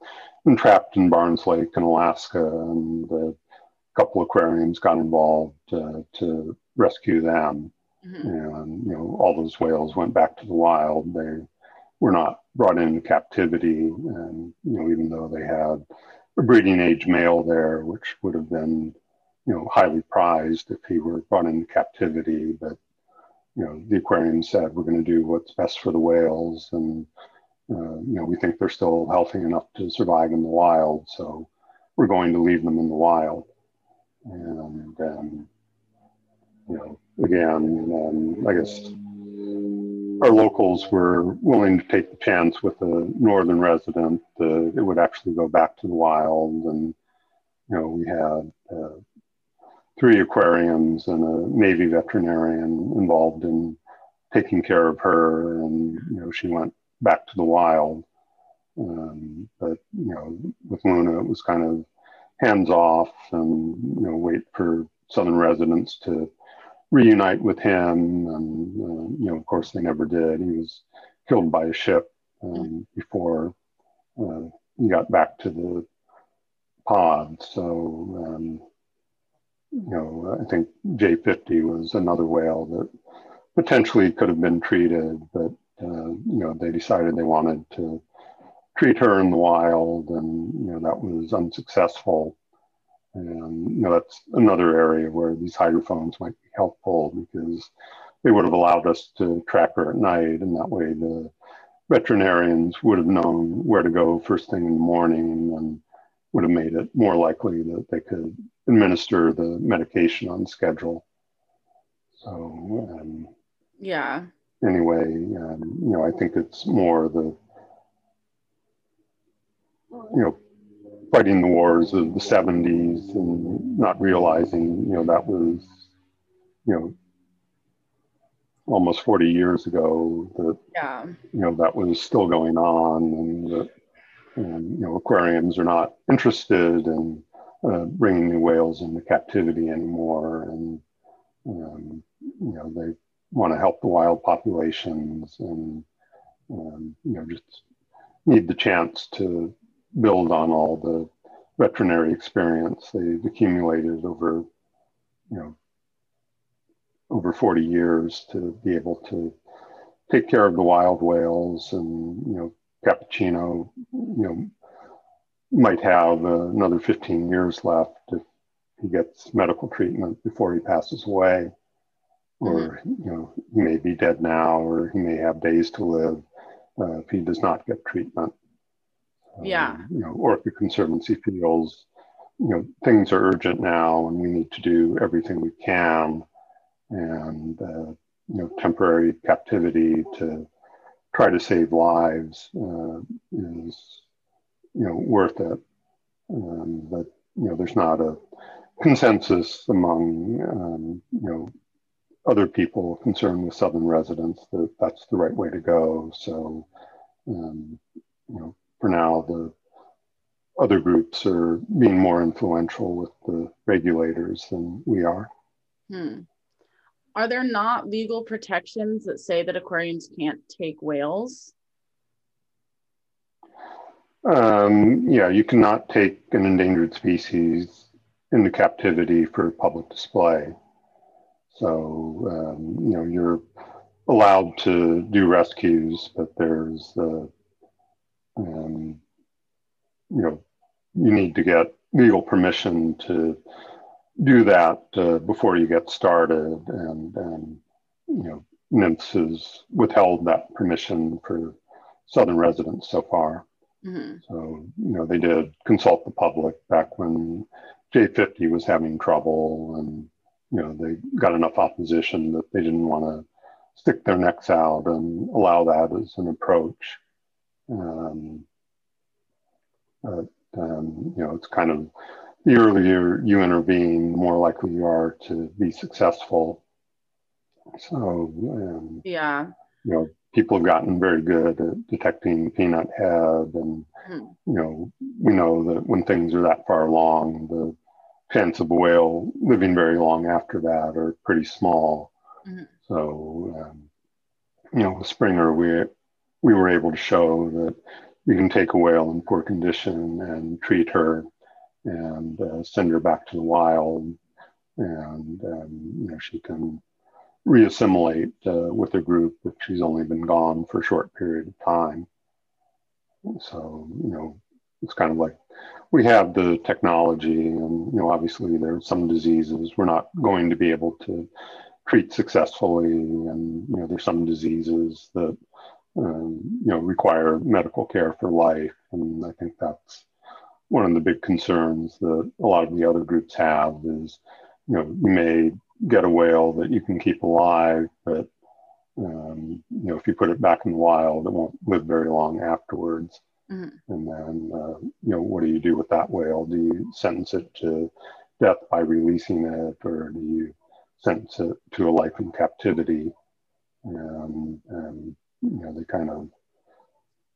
[0.46, 3.34] entrapped in Barnes Lake in Alaska, and a
[3.98, 7.72] couple aquariums got involved uh, to rescue them.
[8.06, 8.28] Mm-hmm.
[8.28, 11.14] And you know, all those whales went back to the wild.
[11.14, 11.46] They
[12.00, 15.84] were not brought into captivity, and you know, even though they had
[16.38, 18.94] a breeding age male there, which would have been
[19.46, 22.78] you know highly prized if he were brought into captivity, but
[23.56, 27.08] you know, the aquarium said we're going to do what's best for the whales, and
[27.72, 31.48] uh, you know, we think they're still healthy enough to survive in the wild, so
[31.96, 33.46] we're going to leave them in the wild.
[34.26, 35.48] And um,
[36.68, 38.80] you know, again, I guess
[40.22, 45.00] our locals were willing to take the chance with a northern resident that it would
[45.00, 46.94] actually go back to the wild, and
[47.70, 48.52] you know, we had.
[48.76, 49.00] Uh,
[50.00, 53.78] three aquariums and a Navy veterinarian involved in
[54.34, 55.62] taking care of her.
[55.62, 58.04] And, you know, she went back to the wild.
[58.78, 60.38] Um, but, you know,
[60.68, 61.86] with Luna, it was kind of
[62.42, 66.30] hands off and, you know, wait for Southern residents to
[66.92, 68.28] reunite with him.
[68.28, 70.40] And, uh, you know, of course, they never did.
[70.40, 70.82] He was
[71.28, 72.12] killed by a ship
[72.44, 73.54] um, before
[74.20, 74.42] uh,
[74.78, 75.86] he got back to the
[76.88, 77.38] pod.
[77.42, 78.62] So, um,
[79.72, 82.90] you know, I think J50 was another whale that
[83.56, 88.02] potentially could have been treated, but uh, you know, they decided they wanted to
[88.78, 92.38] treat her in the wild, and you know that was unsuccessful.
[93.14, 97.70] And you know that's another area where these hydrophones might helpful because
[98.24, 101.30] they would have allowed us to track her at night, and that way the
[101.90, 105.80] veterinarians would have known where to go first thing in the morning and
[106.34, 108.36] would have made it more likely that they could
[108.68, 111.06] administer the medication on schedule.
[112.16, 113.28] So, um,
[113.80, 114.24] yeah.
[114.68, 117.36] Anyway, um, you know, I think it's more the,
[119.92, 120.38] you know,
[121.12, 125.85] fighting the wars of the 70s and not realizing, you know, that was,
[126.66, 126.94] you know,
[128.68, 131.06] almost 40 years ago that, yeah.
[131.06, 133.70] you know, that was still going on and that
[134.36, 137.24] and you know aquariums are not interested in
[137.64, 140.82] uh, bringing new whales into captivity anymore, and
[141.48, 142.94] um, you know they
[143.32, 145.84] want to help the wild populations, and
[146.52, 147.64] um, you know just
[148.26, 149.54] need the chance to
[150.02, 151.10] build on all the
[151.58, 154.44] veterinary experience they've accumulated over
[155.32, 155.56] you know
[157.16, 159.34] over 40 years to be able to
[160.12, 162.54] take care of the wild whales and you know
[162.86, 164.50] Cappuccino, you know,
[165.52, 168.22] might have uh, another 15 years left if
[168.82, 171.50] he gets medical treatment before he passes away.
[172.40, 172.90] Or, mm-hmm.
[173.04, 176.22] you know, he may be dead now, or he may have days to live
[176.80, 178.34] uh, if he does not get treatment.
[179.42, 179.72] Yeah.
[179.72, 181.86] Um, you know, or if the Conservancy feels,
[182.38, 186.24] you know, things are urgent now and we need to do everything we can.
[186.90, 187.94] And, uh,
[188.28, 190.48] you know, temporary captivity to
[191.16, 193.00] try to save lives uh,
[193.32, 194.02] is
[194.74, 195.60] you know worth it.
[196.30, 197.06] Um, but
[197.36, 198.18] you know, there's not a
[198.82, 201.52] consensus among um, you know
[202.28, 206.12] other people concerned with southern residents that that's the right way to go.
[206.16, 206.68] So
[207.28, 207.80] um,
[208.28, 209.54] you know, for now, the
[210.60, 215.30] other groups are being more influential with the regulators than we are.
[215.90, 216.22] Hmm.
[217.16, 221.54] Are there not legal protections that say that aquariums can't take whales?
[224.30, 227.86] Um, yeah, you cannot take an endangered species
[228.32, 230.48] into captivity for public display.
[231.56, 233.42] So, um, you know, you're
[234.10, 237.30] allowed to do rescues, but there's the,
[238.36, 239.00] um,
[240.10, 240.44] you know,
[240.96, 243.38] you need to get legal permission to
[244.24, 246.64] do that uh, before you get started.
[246.68, 247.58] And, and,
[248.08, 251.56] you know, NMFS has withheld that permission for
[252.08, 253.46] Southern residents so far.
[253.86, 254.18] Mm-hmm.
[254.28, 257.46] So, you know, they did consult the public back when
[257.94, 260.10] J50 was having trouble and,
[260.52, 263.26] you know, they got enough opposition that they didn't want to
[263.76, 266.98] stick their necks out and allow that as an approach.
[267.70, 268.46] Um,
[270.04, 271.90] but, um, you know, it's kind of
[272.46, 276.64] the earlier you intervene, the more likely you are to be successful.
[277.80, 279.48] So, um, yeah,
[279.84, 284.36] you know, people have gotten very good at detecting peanut head, and mm.
[284.46, 287.76] you know, we know that when things are that far along, the
[288.32, 292.12] chance of a whale living very long after that are pretty small.
[292.48, 292.64] Mm-hmm.
[292.88, 293.84] So, um,
[294.72, 295.86] you know, with Springer, we
[296.44, 297.76] we were able to show that
[298.28, 301.24] you can take a whale in poor condition and treat her
[301.86, 304.16] and uh, send her back to the wild,
[304.78, 306.82] and um, you know she can
[307.48, 311.54] reassimilate uh, with her group if she's only been gone for a short period of
[311.64, 312.08] time.
[313.40, 314.40] So you know
[314.82, 315.38] it's kind of like
[315.92, 320.50] we have the technology, and you know obviously there are some diseases we're not going
[320.50, 321.28] to be able to
[321.88, 325.38] treat successfully, and you know there's some diseases that
[325.98, 330.06] um, you know require medical care for life, and I think that's
[330.70, 334.20] one of the big concerns that a lot of the other groups have is,
[334.68, 335.52] you know, you may
[335.88, 338.28] get a whale that you can keep alive, but
[338.98, 342.10] um, you know, if you put it back in the wild, it won't live very
[342.10, 343.20] long afterwards.
[343.52, 343.94] Mm-hmm.
[343.94, 346.46] And then, uh, you know, what do you do with that whale?
[346.46, 347.92] Do you sentence it to
[348.42, 350.56] death by releasing it, or do you
[351.00, 353.12] sentence it to a life in captivity?
[353.84, 356.30] And, and you know, they kind of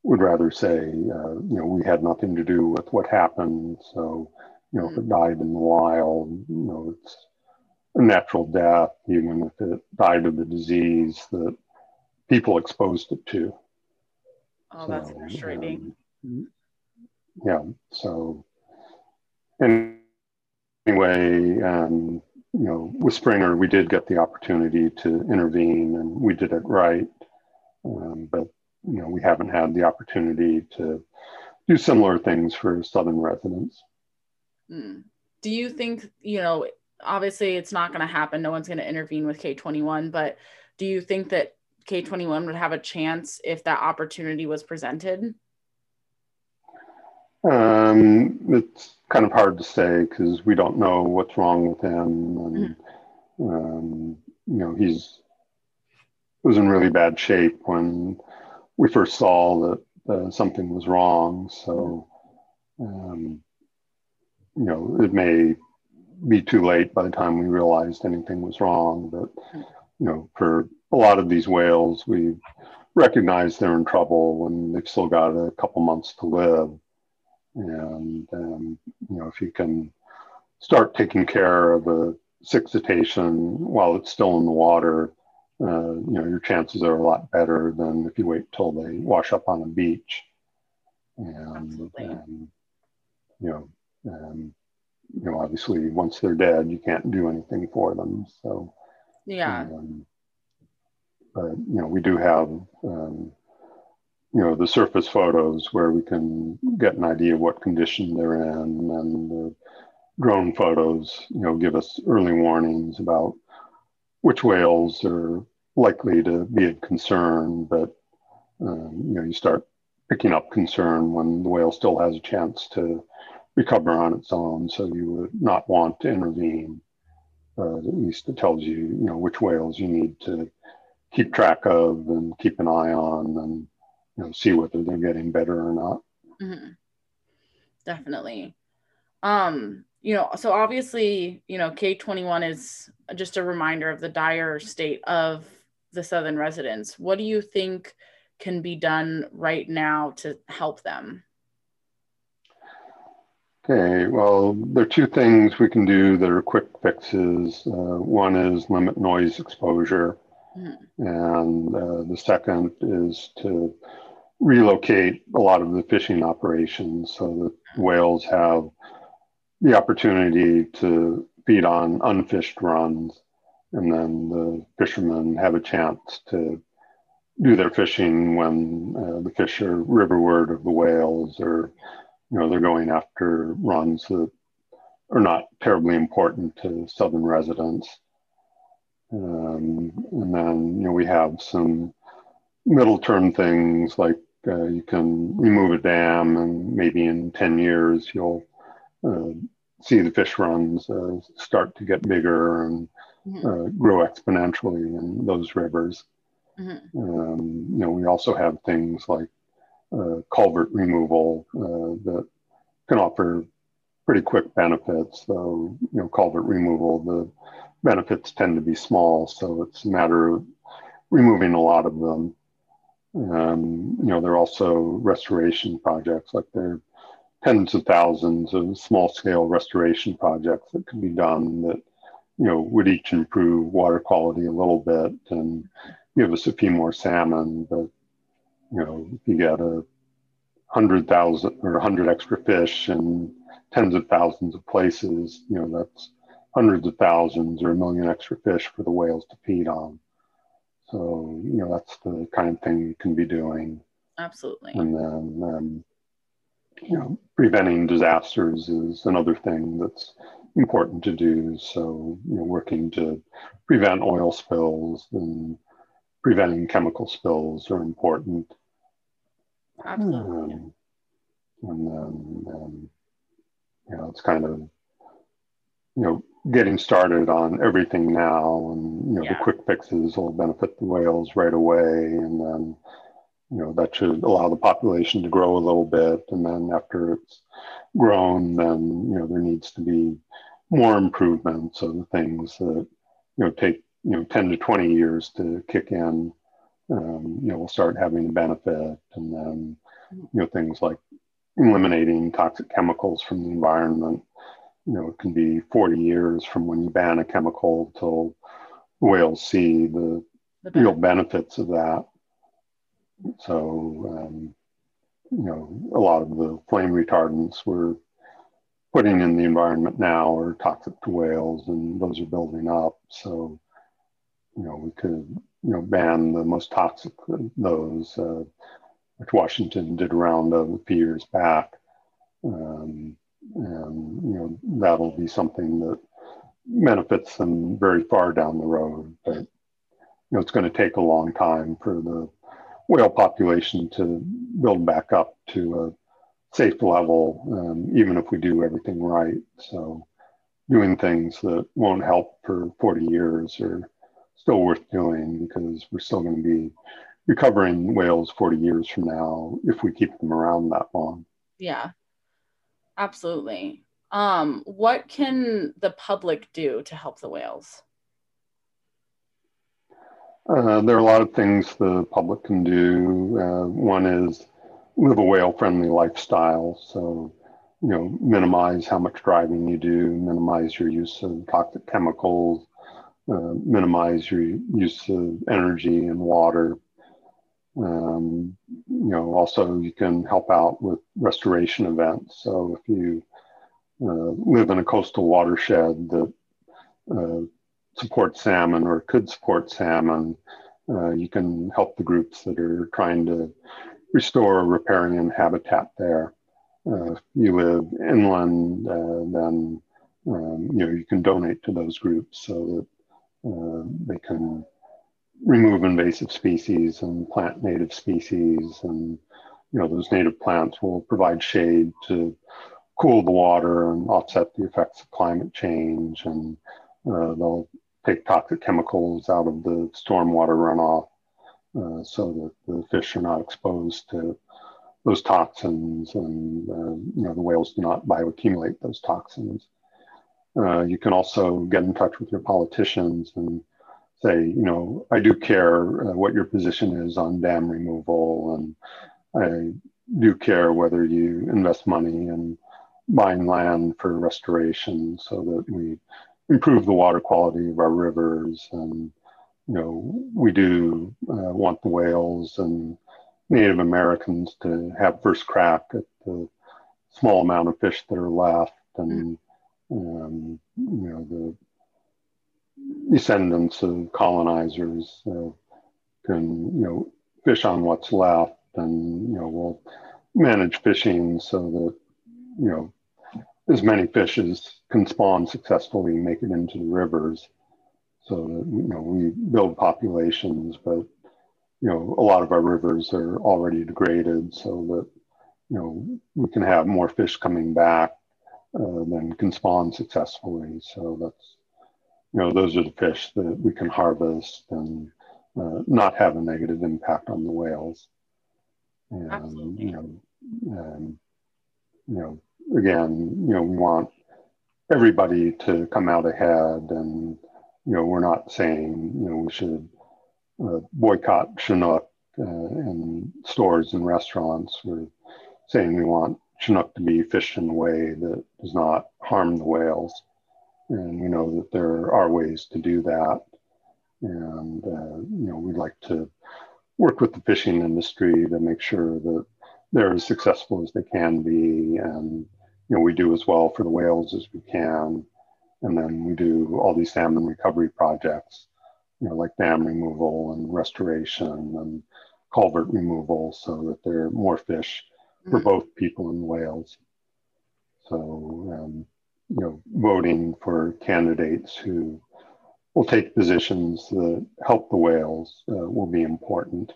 [0.03, 3.77] would rather say, uh, you know, we had nothing to do with what happened.
[3.93, 4.31] So,
[4.71, 4.99] you know, mm-hmm.
[4.99, 7.17] if it died in the wild, you know, it's
[7.95, 11.55] a natural death, even if it died of the disease that
[12.29, 13.53] people exposed it to.
[14.71, 15.95] Oh, so, that's frustrating.
[16.23, 16.47] Um,
[17.45, 17.61] yeah.
[17.91, 18.45] So,
[19.61, 22.21] anyway, um,
[22.53, 26.65] you know, with Springer, we did get the opportunity to intervene and we did it
[26.65, 27.07] right.
[27.85, 28.47] Um, but
[28.83, 31.03] you know, we haven't had the opportunity to
[31.67, 33.81] do similar things for Southern residents.
[34.71, 35.03] Mm.
[35.41, 36.67] Do you think, you know,
[37.03, 38.41] obviously it's not going to happen.
[38.41, 40.37] No one's going to intervene with K21, but
[40.77, 41.55] do you think that
[41.87, 45.33] K21 would have a chance if that opportunity was presented?
[47.49, 52.37] Um, it's kind of hard to say because we don't know what's wrong with him.
[52.37, 52.75] And,
[53.39, 53.49] mm.
[53.49, 55.19] um, you know, he's
[56.43, 58.17] was in really bad shape when
[58.79, 61.49] we first saw that uh, something was wrong.
[61.51, 62.07] So,
[62.79, 63.41] um,
[64.55, 65.55] you know, it may
[66.29, 69.09] be too late by the time we realized anything was wrong.
[69.11, 69.29] But,
[69.99, 72.35] you know, for a lot of these whales, we
[72.95, 76.71] recognize they're in trouble and they've still got a couple months to live.
[77.55, 79.91] And, um, you know, if you can
[80.59, 85.11] start taking care of a sick cetacean while it's still in the water,
[85.61, 88.97] uh, you know, your chances are a lot better than if you wait till they
[88.97, 90.23] wash up on the beach.
[91.17, 92.47] And, and
[93.39, 93.69] you know,
[94.05, 94.53] and,
[95.13, 98.25] you know, obviously once they're dead, you can't do anything for them.
[98.41, 98.73] So,
[99.25, 99.61] yeah.
[99.61, 100.05] Um,
[101.33, 102.47] but, you know, we do have,
[102.83, 103.31] um,
[104.33, 108.41] you know, the surface photos where we can get an idea of what condition they're
[108.41, 109.55] in and the
[110.21, 113.35] drone photos, you know, give us early warnings about
[114.21, 115.41] which whales are
[115.75, 117.95] likely to be of concern, but
[118.61, 119.67] um, you know you start
[120.09, 123.03] picking up concern when the whale still has a chance to
[123.55, 124.69] recover on its own.
[124.69, 126.81] So you would not want to intervene.
[127.57, 130.49] Uh, at least it tells you you know which whales you need to
[131.11, 133.67] keep track of and keep an eye on and
[134.17, 136.01] you know see whether they're getting better or not.
[136.41, 136.69] Mm-hmm.
[137.85, 138.55] Definitely.
[139.23, 144.59] Um, you know, so obviously, you know, K21 is just a reminder of the dire
[144.59, 145.45] state of
[145.91, 146.97] the Southern residents.
[146.97, 147.93] What do you think
[148.39, 151.23] can be done right now to help them?
[153.69, 157.61] Okay, well, there are two things we can do that are quick fixes.
[157.67, 160.17] Uh, one is limit noise exposure,
[160.57, 161.05] mm-hmm.
[161.05, 163.75] and uh, the second is to
[164.39, 168.69] relocate a lot of the fishing operations so that whales have
[169.61, 173.19] the opportunity to feed on unfished runs,
[173.73, 176.61] and then the fishermen have a chance to
[177.41, 181.71] do their fishing when uh, the fish are riverward of the whales, or
[182.31, 184.29] you know they're going after runs that
[185.11, 187.87] are not terribly important to southern residents.
[189.11, 191.93] Um, and then you know we have some
[192.65, 198.09] middle term things like uh, you can remove a dam, and maybe in ten years
[198.13, 198.45] you'll
[199.07, 199.33] uh,
[199.81, 202.87] see the fish runs uh, start to get bigger and
[203.27, 203.45] mm-hmm.
[203.45, 206.05] Uh, grow exponentially in those rivers.
[206.57, 206.97] Mm-hmm.
[206.99, 209.27] Um, you know, we also have things like
[209.91, 212.27] uh, culvert removal uh, that
[212.87, 213.45] can offer
[214.05, 215.25] pretty quick benefits.
[215.25, 217.31] So, you know, culvert removal, the
[217.83, 220.45] benefits tend to be small, so it's a matter of
[221.11, 222.35] removing a lot of them.
[223.15, 226.81] Um, you know, there are also restoration projects, like there are
[227.43, 231.81] tens of thousands of small scale restoration projects that can be done that,
[232.37, 235.67] you know, would each improve water quality a little bit and
[236.17, 237.65] give us a few more salmon.
[237.69, 237.87] But,
[238.71, 239.83] you know, if you get a
[240.67, 243.31] hundred thousand or a hundred extra fish and
[243.73, 246.11] tens of thousands of places, you know, that's
[246.53, 249.99] hundreds of thousands or a million extra fish for the whales to feed on.
[250.89, 253.79] So, you know, that's the kind of thing you can be doing.
[254.17, 254.73] Absolutely.
[254.73, 255.85] And then, um,
[256.81, 260.13] you know, preventing disasters is another thing that's
[260.55, 261.57] important to do.
[261.59, 263.21] So, you know, working to
[263.67, 265.57] prevent oil spills and
[266.23, 268.51] preventing chemical spills are important.
[269.85, 270.53] Absolutely.
[270.53, 270.73] Um,
[271.63, 272.89] and then, um,
[273.89, 274.59] you know, it's kind of,
[275.95, 279.33] you know, getting started on everything now and you know yeah.
[279.33, 282.75] the quick fixes will benefit the whales right away and then
[283.51, 286.23] you know that should allow the population to grow a little bit.
[286.29, 287.41] And then after it's
[287.97, 290.17] grown then you know there needs to be
[290.69, 292.87] more improvements of the things that
[293.37, 296.31] you know take you know 10 to 20 years to kick in.
[296.91, 298.97] Um, you know we'll start having a benefit.
[299.15, 299.77] And then
[300.11, 300.97] you know things like
[301.57, 304.21] eliminating toxic chemicals from the environment
[304.89, 308.35] you know, it can be 40 years from when you ban a chemical till
[308.99, 310.23] whales see the,
[310.63, 312.05] the real benefits of that.
[313.39, 314.55] So, um,
[315.31, 317.95] you know, a lot of the flame retardants we're
[318.93, 322.97] putting in the environment now are toxic to whales, and those are building up.
[323.09, 323.59] So,
[324.55, 325.27] you know, we could,
[325.63, 327.13] you know, ban the most toxic
[327.57, 328.43] those, uh,
[329.17, 331.73] which Washington did a round of a few years back.
[332.43, 333.17] Um,
[333.55, 335.99] and you know that'll be something that
[336.65, 339.15] benefits them very far down the road.
[339.25, 339.47] But you
[340.31, 342.29] know it's going to take a long time for the
[342.89, 344.21] whale population to
[344.61, 349.37] build back up to a safe level, um, even if we do everything right.
[349.57, 350.05] So
[350.69, 353.89] doing things that won't help for 40 years are
[354.35, 356.71] still worth doing because we're still going to be
[357.27, 361.25] recovering whales 40 years from now if we keep them around that long.
[361.59, 361.91] Yeah,
[362.99, 363.81] Absolutely.
[364.11, 367.81] Um, what can the public do to help the whales?
[370.49, 373.39] Uh, there are a lot of things the public can do.
[373.39, 374.47] Uh, one is
[374.97, 376.79] live a whale friendly lifestyle.
[376.91, 377.31] So,
[377.81, 382.65] you know, minimize how much driving you do, minimize your use of toxic chemicals,
[383.31, 386.77] uh, minimize your use of energy and water.
[387.77, 392.39] Um, you know, also you can help out with restoration events.
[392.41, 393.23] So if you
[394.01, 396.33] uh, live in a coastal watershed that
[397.99, 400.35] supports salmon or could support salmon,
[400.89, 403.53] uh, you can help the groups that are trying to
[404.13, 406.33] restore riparian habitat there.
[406.89, 409.81] Uh, if you live inland, uh, then
[410.27, 412.87] um, you know you can donate to those groups so
[413.43, 414.65] that uh, they can
[415.45, 419.17] remove invasive species and plant native species and
[419.71, 422.35] you know those native plants will provide shade to
[422.99, 426.57] cool the water and offset the effects of climate change and
[427.07, 427.69] uh, they'll
[428.05, 431.07] take toxic chemicals out of the stormwater runoff
[431.77, 434.37] uh, so that the fish are not exposed to
[435.05, 439.67] those toxins and uh, you know the whales do not bioaccumulate those toxins.
[440.57, 443.61] Uh, you can also get in touch with your politicians and
[444.21, 448.75] say, you know, I do care uh, what your position is on dam removal, and
[449.41, 449.73] I
[450.19, 452.57] do care whether you invest money in
[453.07, 455.97] buying land for restoration so that we
[456.49, 458.67] improve the water quality of our rivers.
[458.71, 459.11] And,
[459.67, 462.97] you know, we do uh, want the whales and
[463.49, 466.47] Native Americans to have first crack at the
[467.11, 468.73] small amount of fish that are left.
[468.97, 469.37] And,
[469.91, 475.49] um, you know, the descendants of colonizers uh,
[476.25, 477.11] can, you know,
[477.43, 479.81] fish on what's left and, you know, we'll
[480.35, 481.95] manage fishing so that,
[482.63, 482.93] you know,
[483.69, 487.47] as many fish as can spawn successfully and make it into the rivers
[488.25, 491.05] so that, you know, we build populations, but,
[491.81, 495.07] you know, a lot of our rivers are already degraded so that,
[495.69, 498.11] you know, we can have more fish coming back
[498.75, 500.79] uh, than can spawn successfully.
[500.81, 501.55] So that's,
[502.33, 505.11] you know, those are the fish that we can harvest and
[505.59, 508.07] uh, not have a negative impact on the whales.
[509.11, 509.85] And, Absolutely.
[509.85, 510.21] you know,
[510.95, 511.19] and,
[512.07, 512.41] you know,
[512.77, 514.09] again, you know, we want
[514.91, 517.37] everybody to come out ahead and,
[517.85, 519.89] you know, we're not saying, you know, we should
[520.63, 522.07] uh, boycott Chinook
[522.37, 524.79] uh, in stores and restaurants.
[524.83, 525.07] We're
[525.67, 529.63] saying we want Chinook to be fished in a way that does not harm the
[529.63, 530.13] whales.
[530.89, 533.41] And we know that there are ways to do that.
[534.21, 536.29] And, uh, you know, we'd like to
[536.97, 539.45] work with the fishing industry to make sure that
[539.93, 541.97] they're as successful as they can be.
[541.97, 542.45] And,
[542.89, 545.23] you know, we do as well for the whales as we can.
[545.81, 548.67] And then we do all these salmon recovery projects,
[549.21, 552.03] you know, like dam removal and restoration and
[552.53, 555.03] culvert removal so that there are more fish
[555.49, 555.69] for mm-hmm.
[555.69, 556.97] both people and whales.
[558.09, 559.05] So, um,
[559.49, 562.19] you know, voting for candidates who
[562.95, 566.91] will take positions that help the whales uh, will be important.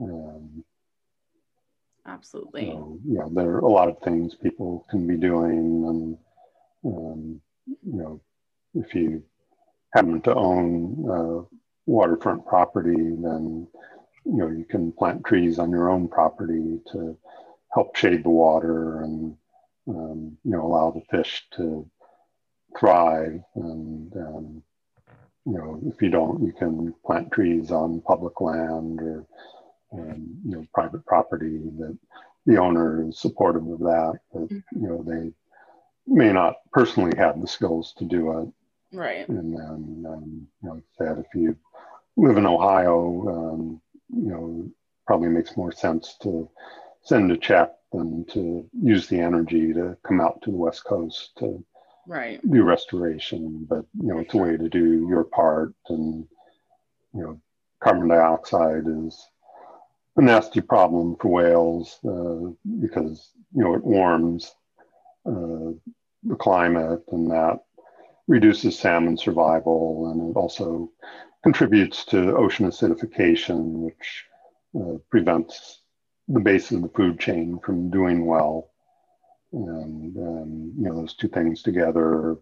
[0.00, 0.64] Um,
[2.06, 2.66] Absolutely.
[2.66, 6.18] So, yeah, there are a lot of things people can be doing, and
[6.84, 8.20] um, you know,
[8.74, 9.22] if you
[9.92, 11.46] happen to own
[11.86, 13.66] waterfront property, then
[14.24, 17.16] you know you can plant trees on your own property to
[17.72, 19.36] help shade the water and
[19.88, 21.88] um, you know allow the fish to
[22.78, 24.62] thrive and um,
[25.46, 29.26] you know if you don't you can plant trees on public land or
[29.92, 31.96] um, you know private property that
[32.46, 34.80] the owner is supportive of that but mm-hmm.
[34.80, 35.32] you know they
[36.06, 38.48] may not personally have the skills to do it.
[38.96, 39.28] Right.
[39.28, 41.56] And then um, you know said if you
[42.16, 44.70] live in ohio um, you know
[45.06, 46.48] probably makes more sense to
[47.02, 51.32] send a check than to use the energy to come out to the west coast
[51.38, 51.64] to
[52.06, 52.40] right.
[52.50, 53.66] do restoration.
[53.68, 56.26] But you know it's a way to do your part and
[57.12, 57.40] you know
[57.82, 59.28] carbon dioxide is
[60.16, 62.50] a nasty problem for whales uh,
[62.80, 64.54] because you know it warms
[65.26, 65.72] uh,
[66.22, 67.60] the climate and that
[68.26, 70.90] reduces salmon survival and it also
[71.42, 74.24] contributes to ocean acidification which
[74.80, 75.82] uh, prevents
[76.28, 78.70] the base of the food chain from doing well.
[79.52, 82.32] And um, you know those two things together are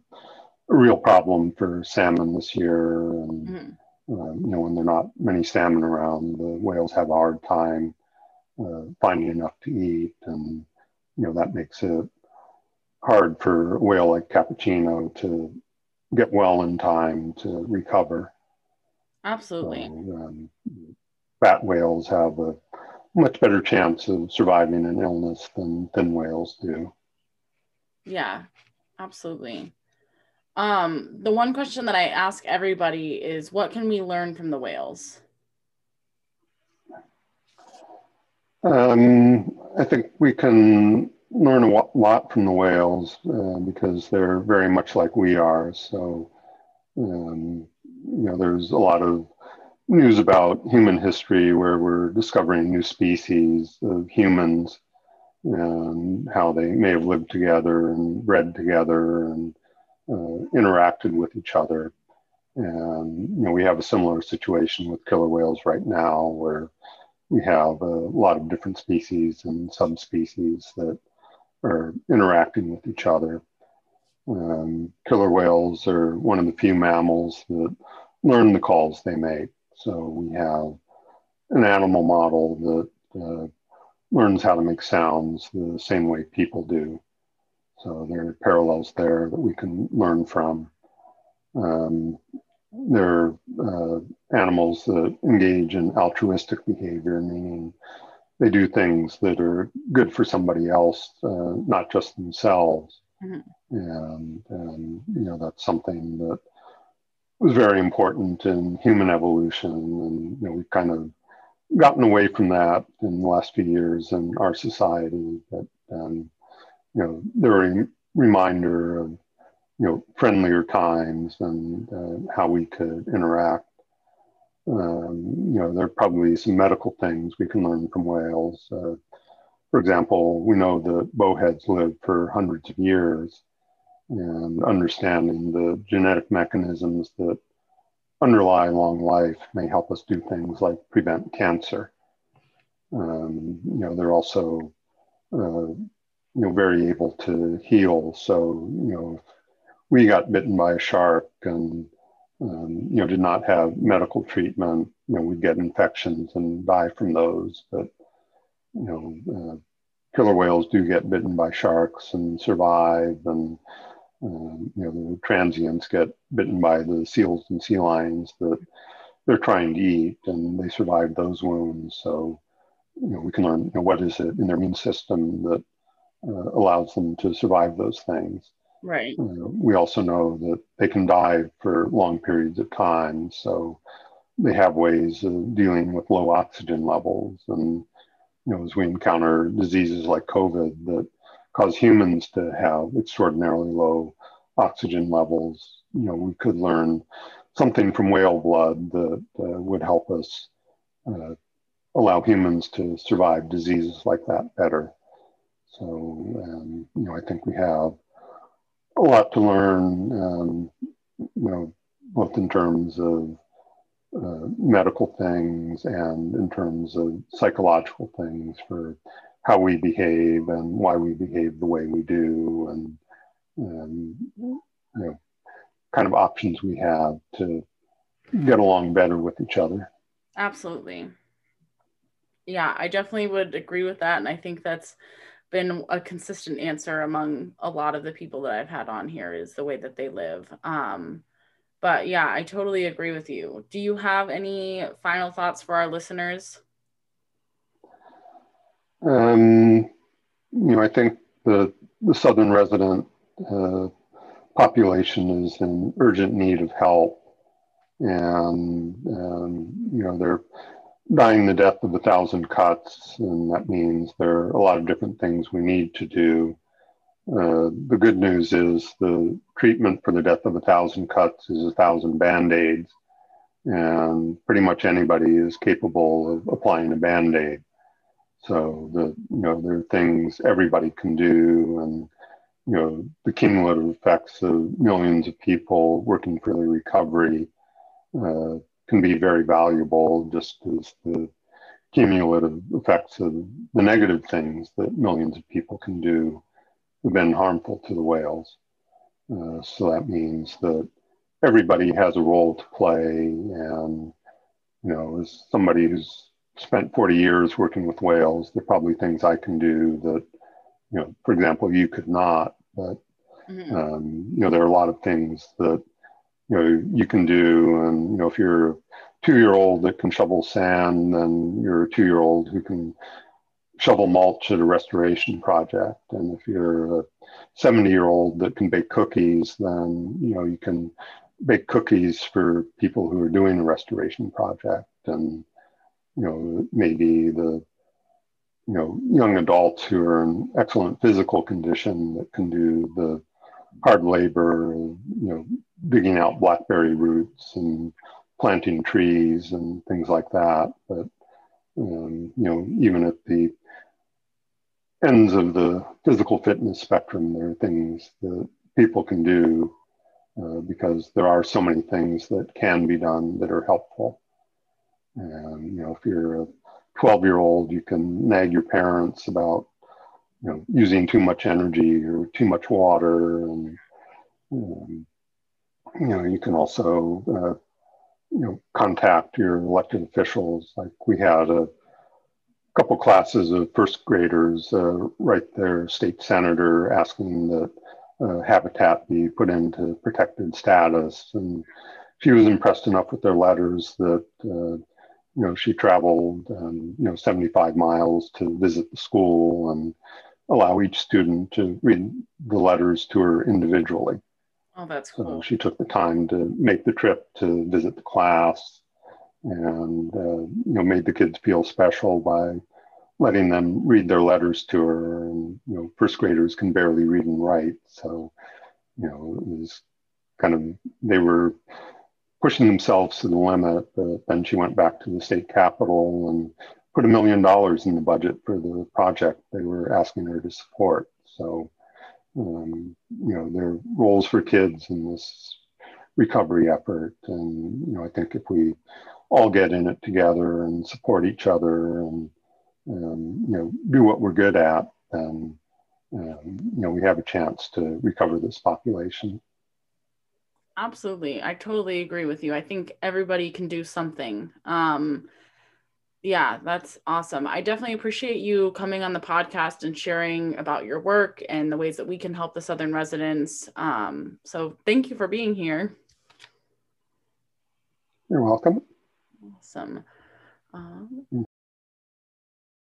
[0.70, 3.70] a real problem for salmon this year and mm-hmm
[4.09, 7.95] you know, when there are not many salmon around, the whales have a hard time
[8.59, 10.65] uh, finding enough to eat, and
[11.17, 12.09] you know that makes it
[13.03, 15.55] hard for a whale like cappuccino to
[16.15, 18.33] get well in time to recover.
[19.25, 19.85] Absolutely.
[19.85, 20.51] So, um,
[21.43, 22.55] fat whales have a
[23.15, 26.93] much better chance of surviving an illness than thin whales do.
[28.05, 28.43] Yeah,
[28.99, 29.73] absolutely.
[30.57, 34.59] Um, the one question that I ask everybody is what can we learn from the
[34.59, 35.21] whales?
[38.63, 44.69] Um, I think we can learn a lot from the whales uh, because they're very
[44.69, 45.75] much like we are.
[45.75, 46.31] So,
[46.97, 47.67] um,
[48.07, 49.27] you know, there's a lot of
[49.89, 54.79] news about human history where we're discovering new species of humans
[55.43, 59.55] and how they may have lived together and bred together and
[60.09, 61.93] interacted with each other.
[62.57, 66.71] And you know, we have a similar situation with killer whales right now, where
[67.31, 70.99] we have a lot of different species and subspecies that
[71.65, 73.43] are interacting with each other.
[74.29, 77.75] Um, killer whales are one of the few mammals that
[78.23, 79.49] learn the calls they make.
[79.77, 80.75] So we have
[81.51, 83.47] an animal model that uh,
[84.13, 87.01] learns how to make sounds the same way people do.
[87.85, 90.70] So there are parallels there that we can learn from.
[91.55, 92.18] Um,
[92.72, 94.01] there are uh,
[94.37, 97.74] animals that engage in altruistic behavior, meaning
[98.41, 103.03] they do things that are good for somebody else, uh, not just themselves.
[103.22, 103.76] Mm-hmm.
[103.76, 106.39] And, and, you know, that's something that
[107.39, 109.70] was very important in human evolution.
[109.72, 111.11] And, you know, we've kind of
[111.76, 115.39] gotten away from that in the last few years in our society.
[115.51, 116.30] But, um,
[116.95, 119.11] you know, they're a reminder of,
[119.78, 123.66] you know, friendlier times and uh, how we could interact.
[124.66, 128.66] Um, you know, there are probably some medical things we can learn from whales.
[128.72, 128.95] Uh,
[129.70, 133.42] for example, we know that bowheads live for hundreds of years,
[134.09, 137.36] and understanding the genetic mechanisms that
[138.22, 141.92] underlie long life may help us do things like prevent cancer.
[142.92, 144.72] Um, you know, they're also,
[145.32, 145.74] uh,
[146.35, 148.14] you know, very able to heal.
[148.14, 149.22] So, you know,
[149.91, 151.87] we got bitten by a shark and,
[152.41, 156.91] um, you know, did not have medical treatment, you know, we'd get infections and die
[156.97, 157.64] from those.
[157.70, 157.89] But,
[158.72, 159.57] you know, uh,
[160.16, 163.59] killer whales do get bitten by sharks and survive and
[164.24, 168.59] um, you know, the transients get bitten by the seals and sea lions that
[169.26, 172.01] they're trying to eat, and they survive those wounds.
[172.03, 172.41] So,
[172.97, 175.62] you know, we can learn you know, what is it in their immune system that
[176.27, 178.51] uh, allows them to survive those things.
[178.83, 179.14] Right.
[179.18, 183.31] Uh, we also know that they can dive for long periods of time.
[183.31, 183.81] So
[184.39, 187.43] they have ways of dealing with low oxygen levels.
[187.49, 187.85] And,
[188.47, 191.07] you know, as we encounter diseases like COVID that
[191.55, 194.14] cause humans to have extraordinarily low
[194.59, 195.83] oxygen levels.
[195.95, 197.03] You know, we could learn
[197.57, 200.49] something from whale blood that uh, would help us
[201.07, 201.35] uh,
[201.95, 204.93] allow humans to survive diseases like that better.
[205.79, 207.93] So, um, you know, I think we have
[208.97, 210.70] a lot to learn, um,
[211.18, 211.75] you know,
[212.12, 213.37] both in terms of
[214.16, 218.97] uh, medical things and in terms of psychological things for
[219.43, 222.99] how we behave and why we behave the way we do and,
[223.59, 224.61] and you
[224.95, 225.20] know,
[225.95, 227.66] kind of options we have to
[228.47, 229.91] get along better with each other.
[230.37, 231.11] Absolutely.
[232.47, 234.18] Yeah, I definitely would agree with that.
[234.18, 234.97] And I think that's
[235.55, 239.33] been a consistent answer among a lot of the people that I've had on here
[239.33, 240.53] is the way that they live.
[240.65, 241.23] Um,
[241.81, 243.65] but yeah, I totally agree with you.
[243.71, 246.61] Do you have any final thoughts for our listeners?
[249.07, 249.85] Um,
[250.51, 253.07] you know, I think the, the southern resident
[253.49, 253.87] uh,
[254.57, 257.23] population is in urgent need of help.
[258.01, 260.41] And, um, you know, they're
[261.13, 263.17] dying the death of a thousand cuts.
[263.19, 266.57] And that means there are a lot of different things we need to do.
[267.29, 271.65] Uh, the good news is the treatment for the death of a thousand cuts is
[271.65, 272.91] a thousand band aids.
[273.67, 277.63] And pretty much anybody is capable of applying a band aid.
[278.47, 282.09] So the you know there are things everybody can do, and
[282.67, 287.49] you know the cumulative effects of millions of people working for the recovery
[288.19, 288.57] uh,
[288.89, 291.28] can be very valuable, just as the
[291.93, 293.32] cumulative effects of
[293.74, 296.43] the negative things that millions of people can do
[297.05, 298.57] have been harmful to the whales.
[299.32, 300.87] Uh, so that means that
[301.45, 304.12] everybody has a role to play, and
[304.82, 308.51] you know, as somebody who's spent 40 years working with whales.
[308.53, 310.22] There are probably things I can do that,
[310.93, 312.55] you know, for example, you could not.
[312.76, 312.99] But
[313.49, 313.74] mm-hmm.
[313.74, 315.82] um, you know, there are a lot of things that
[316.49, 318.76] you know you can do, and you know, if you're a
[319.24, 322.95] two-year-old that can shovel sand, then you're a two-year-old who can
[323.78, 326.01] shovel mulch at a restoration project.
[326.12, 327.05] And if you're a
[327.61, 330.90] 70-year-old that can bake cookies, then you know you can
[331.45, 335.45] bake cookies for people who are doing a restoration project and
[336.16, 337.62] you know, maybe the,
[338.66, 343.22] you know, young adults who are in excellent physical condition that can do the
[343.83, 345.47] hard labor, you know,
[345.89, 347.93] digging out blackberry roots and
[348.41, 350.72] planting trees and things like that.
[350.89, 351.07] But,
[351.79, 353.53] um, you know, even at the
[355.05, 359.75] ends of the physical fitness spectrum, there are things that people can do
[360.43, 364.20] uh, because there are so many things that can be done that are helpful.
[365.16, 366.47] And, you know, if you're a
[366.99, 369.66] 12 year old, you can nag your parents about,
[370.45, 373.38] you know, using too much energy or too much water.
[373.38, 373.78] And,
[374.53, 375.07] um,
[375.99, 377.59] you know, you can also, uh,
[378.30, 380.72] you know, contact your elected officials.
[380.76, 381.66] Like we had a
[382.78, 387.70] couple classes of first graders uh, write their state senator asking that
[388.20, 391.30] uh, habitat be put into protected status.
[391.32, 391.64] And
[392.18, 394.76] she was impressed enough with their letters that, uh,
[395.36, 399.95] you know, she traveled, um, you know, 75 miles to visit the school and
[400.51, 402.11] allow each student to read
[402.47, 404.20] the letters to her individually.
[404.76, 405.24] Oh, that's cool.
[405.24, 408.80] So she took the time to make the trip to visit the class
[409.45, 412.59] and uh, you know made the kids feel special by
[413.18, 417.26] letting them read their letters to her and you know first graders can barely read
[417.26, 418.32] and write so
[418.97, 419.82] you know it was
[420.40, 420.62] kind of
[421.03, 421.55] they were
[422.42, 426.51] pushing themselves to the limit but then she went back to the state capitol and
[426.95, 430.51] put a million dollars in the budget for the project they were asking her to
[430.51, 431.70] support so
[432.36, 435.59] um, you know their roles for kids in this
[436.16, 438.74] recovery effort and you know i think if we
[439.30, 442.30] all get in it together and support each other and
[442.88, 445.59] um, you know do what we're good at, then
[446.12, 446.40] um,
[446.76, 449.40] you know we have a chance to recover this population.
[450.76, 452.55] Absolutely, I totally agree with you.
[452.55, 454.51] I think everybody can do something.
[454.64, 455.28] Um,
[456.25, 457.47] yeah, that's awesome.
[457.47, 461.77] I definitely appreciate you coming on the podcast and sharing about your work and the
[461.77, 463.68] ways that we can help the Southern residents.
[463.77, 465.95] Um, so, thank you for being here.
[468.31, 468.81] You're welcome.
[469.59, 470.03] Awesome.
[470.72, 471.45] Um, mm.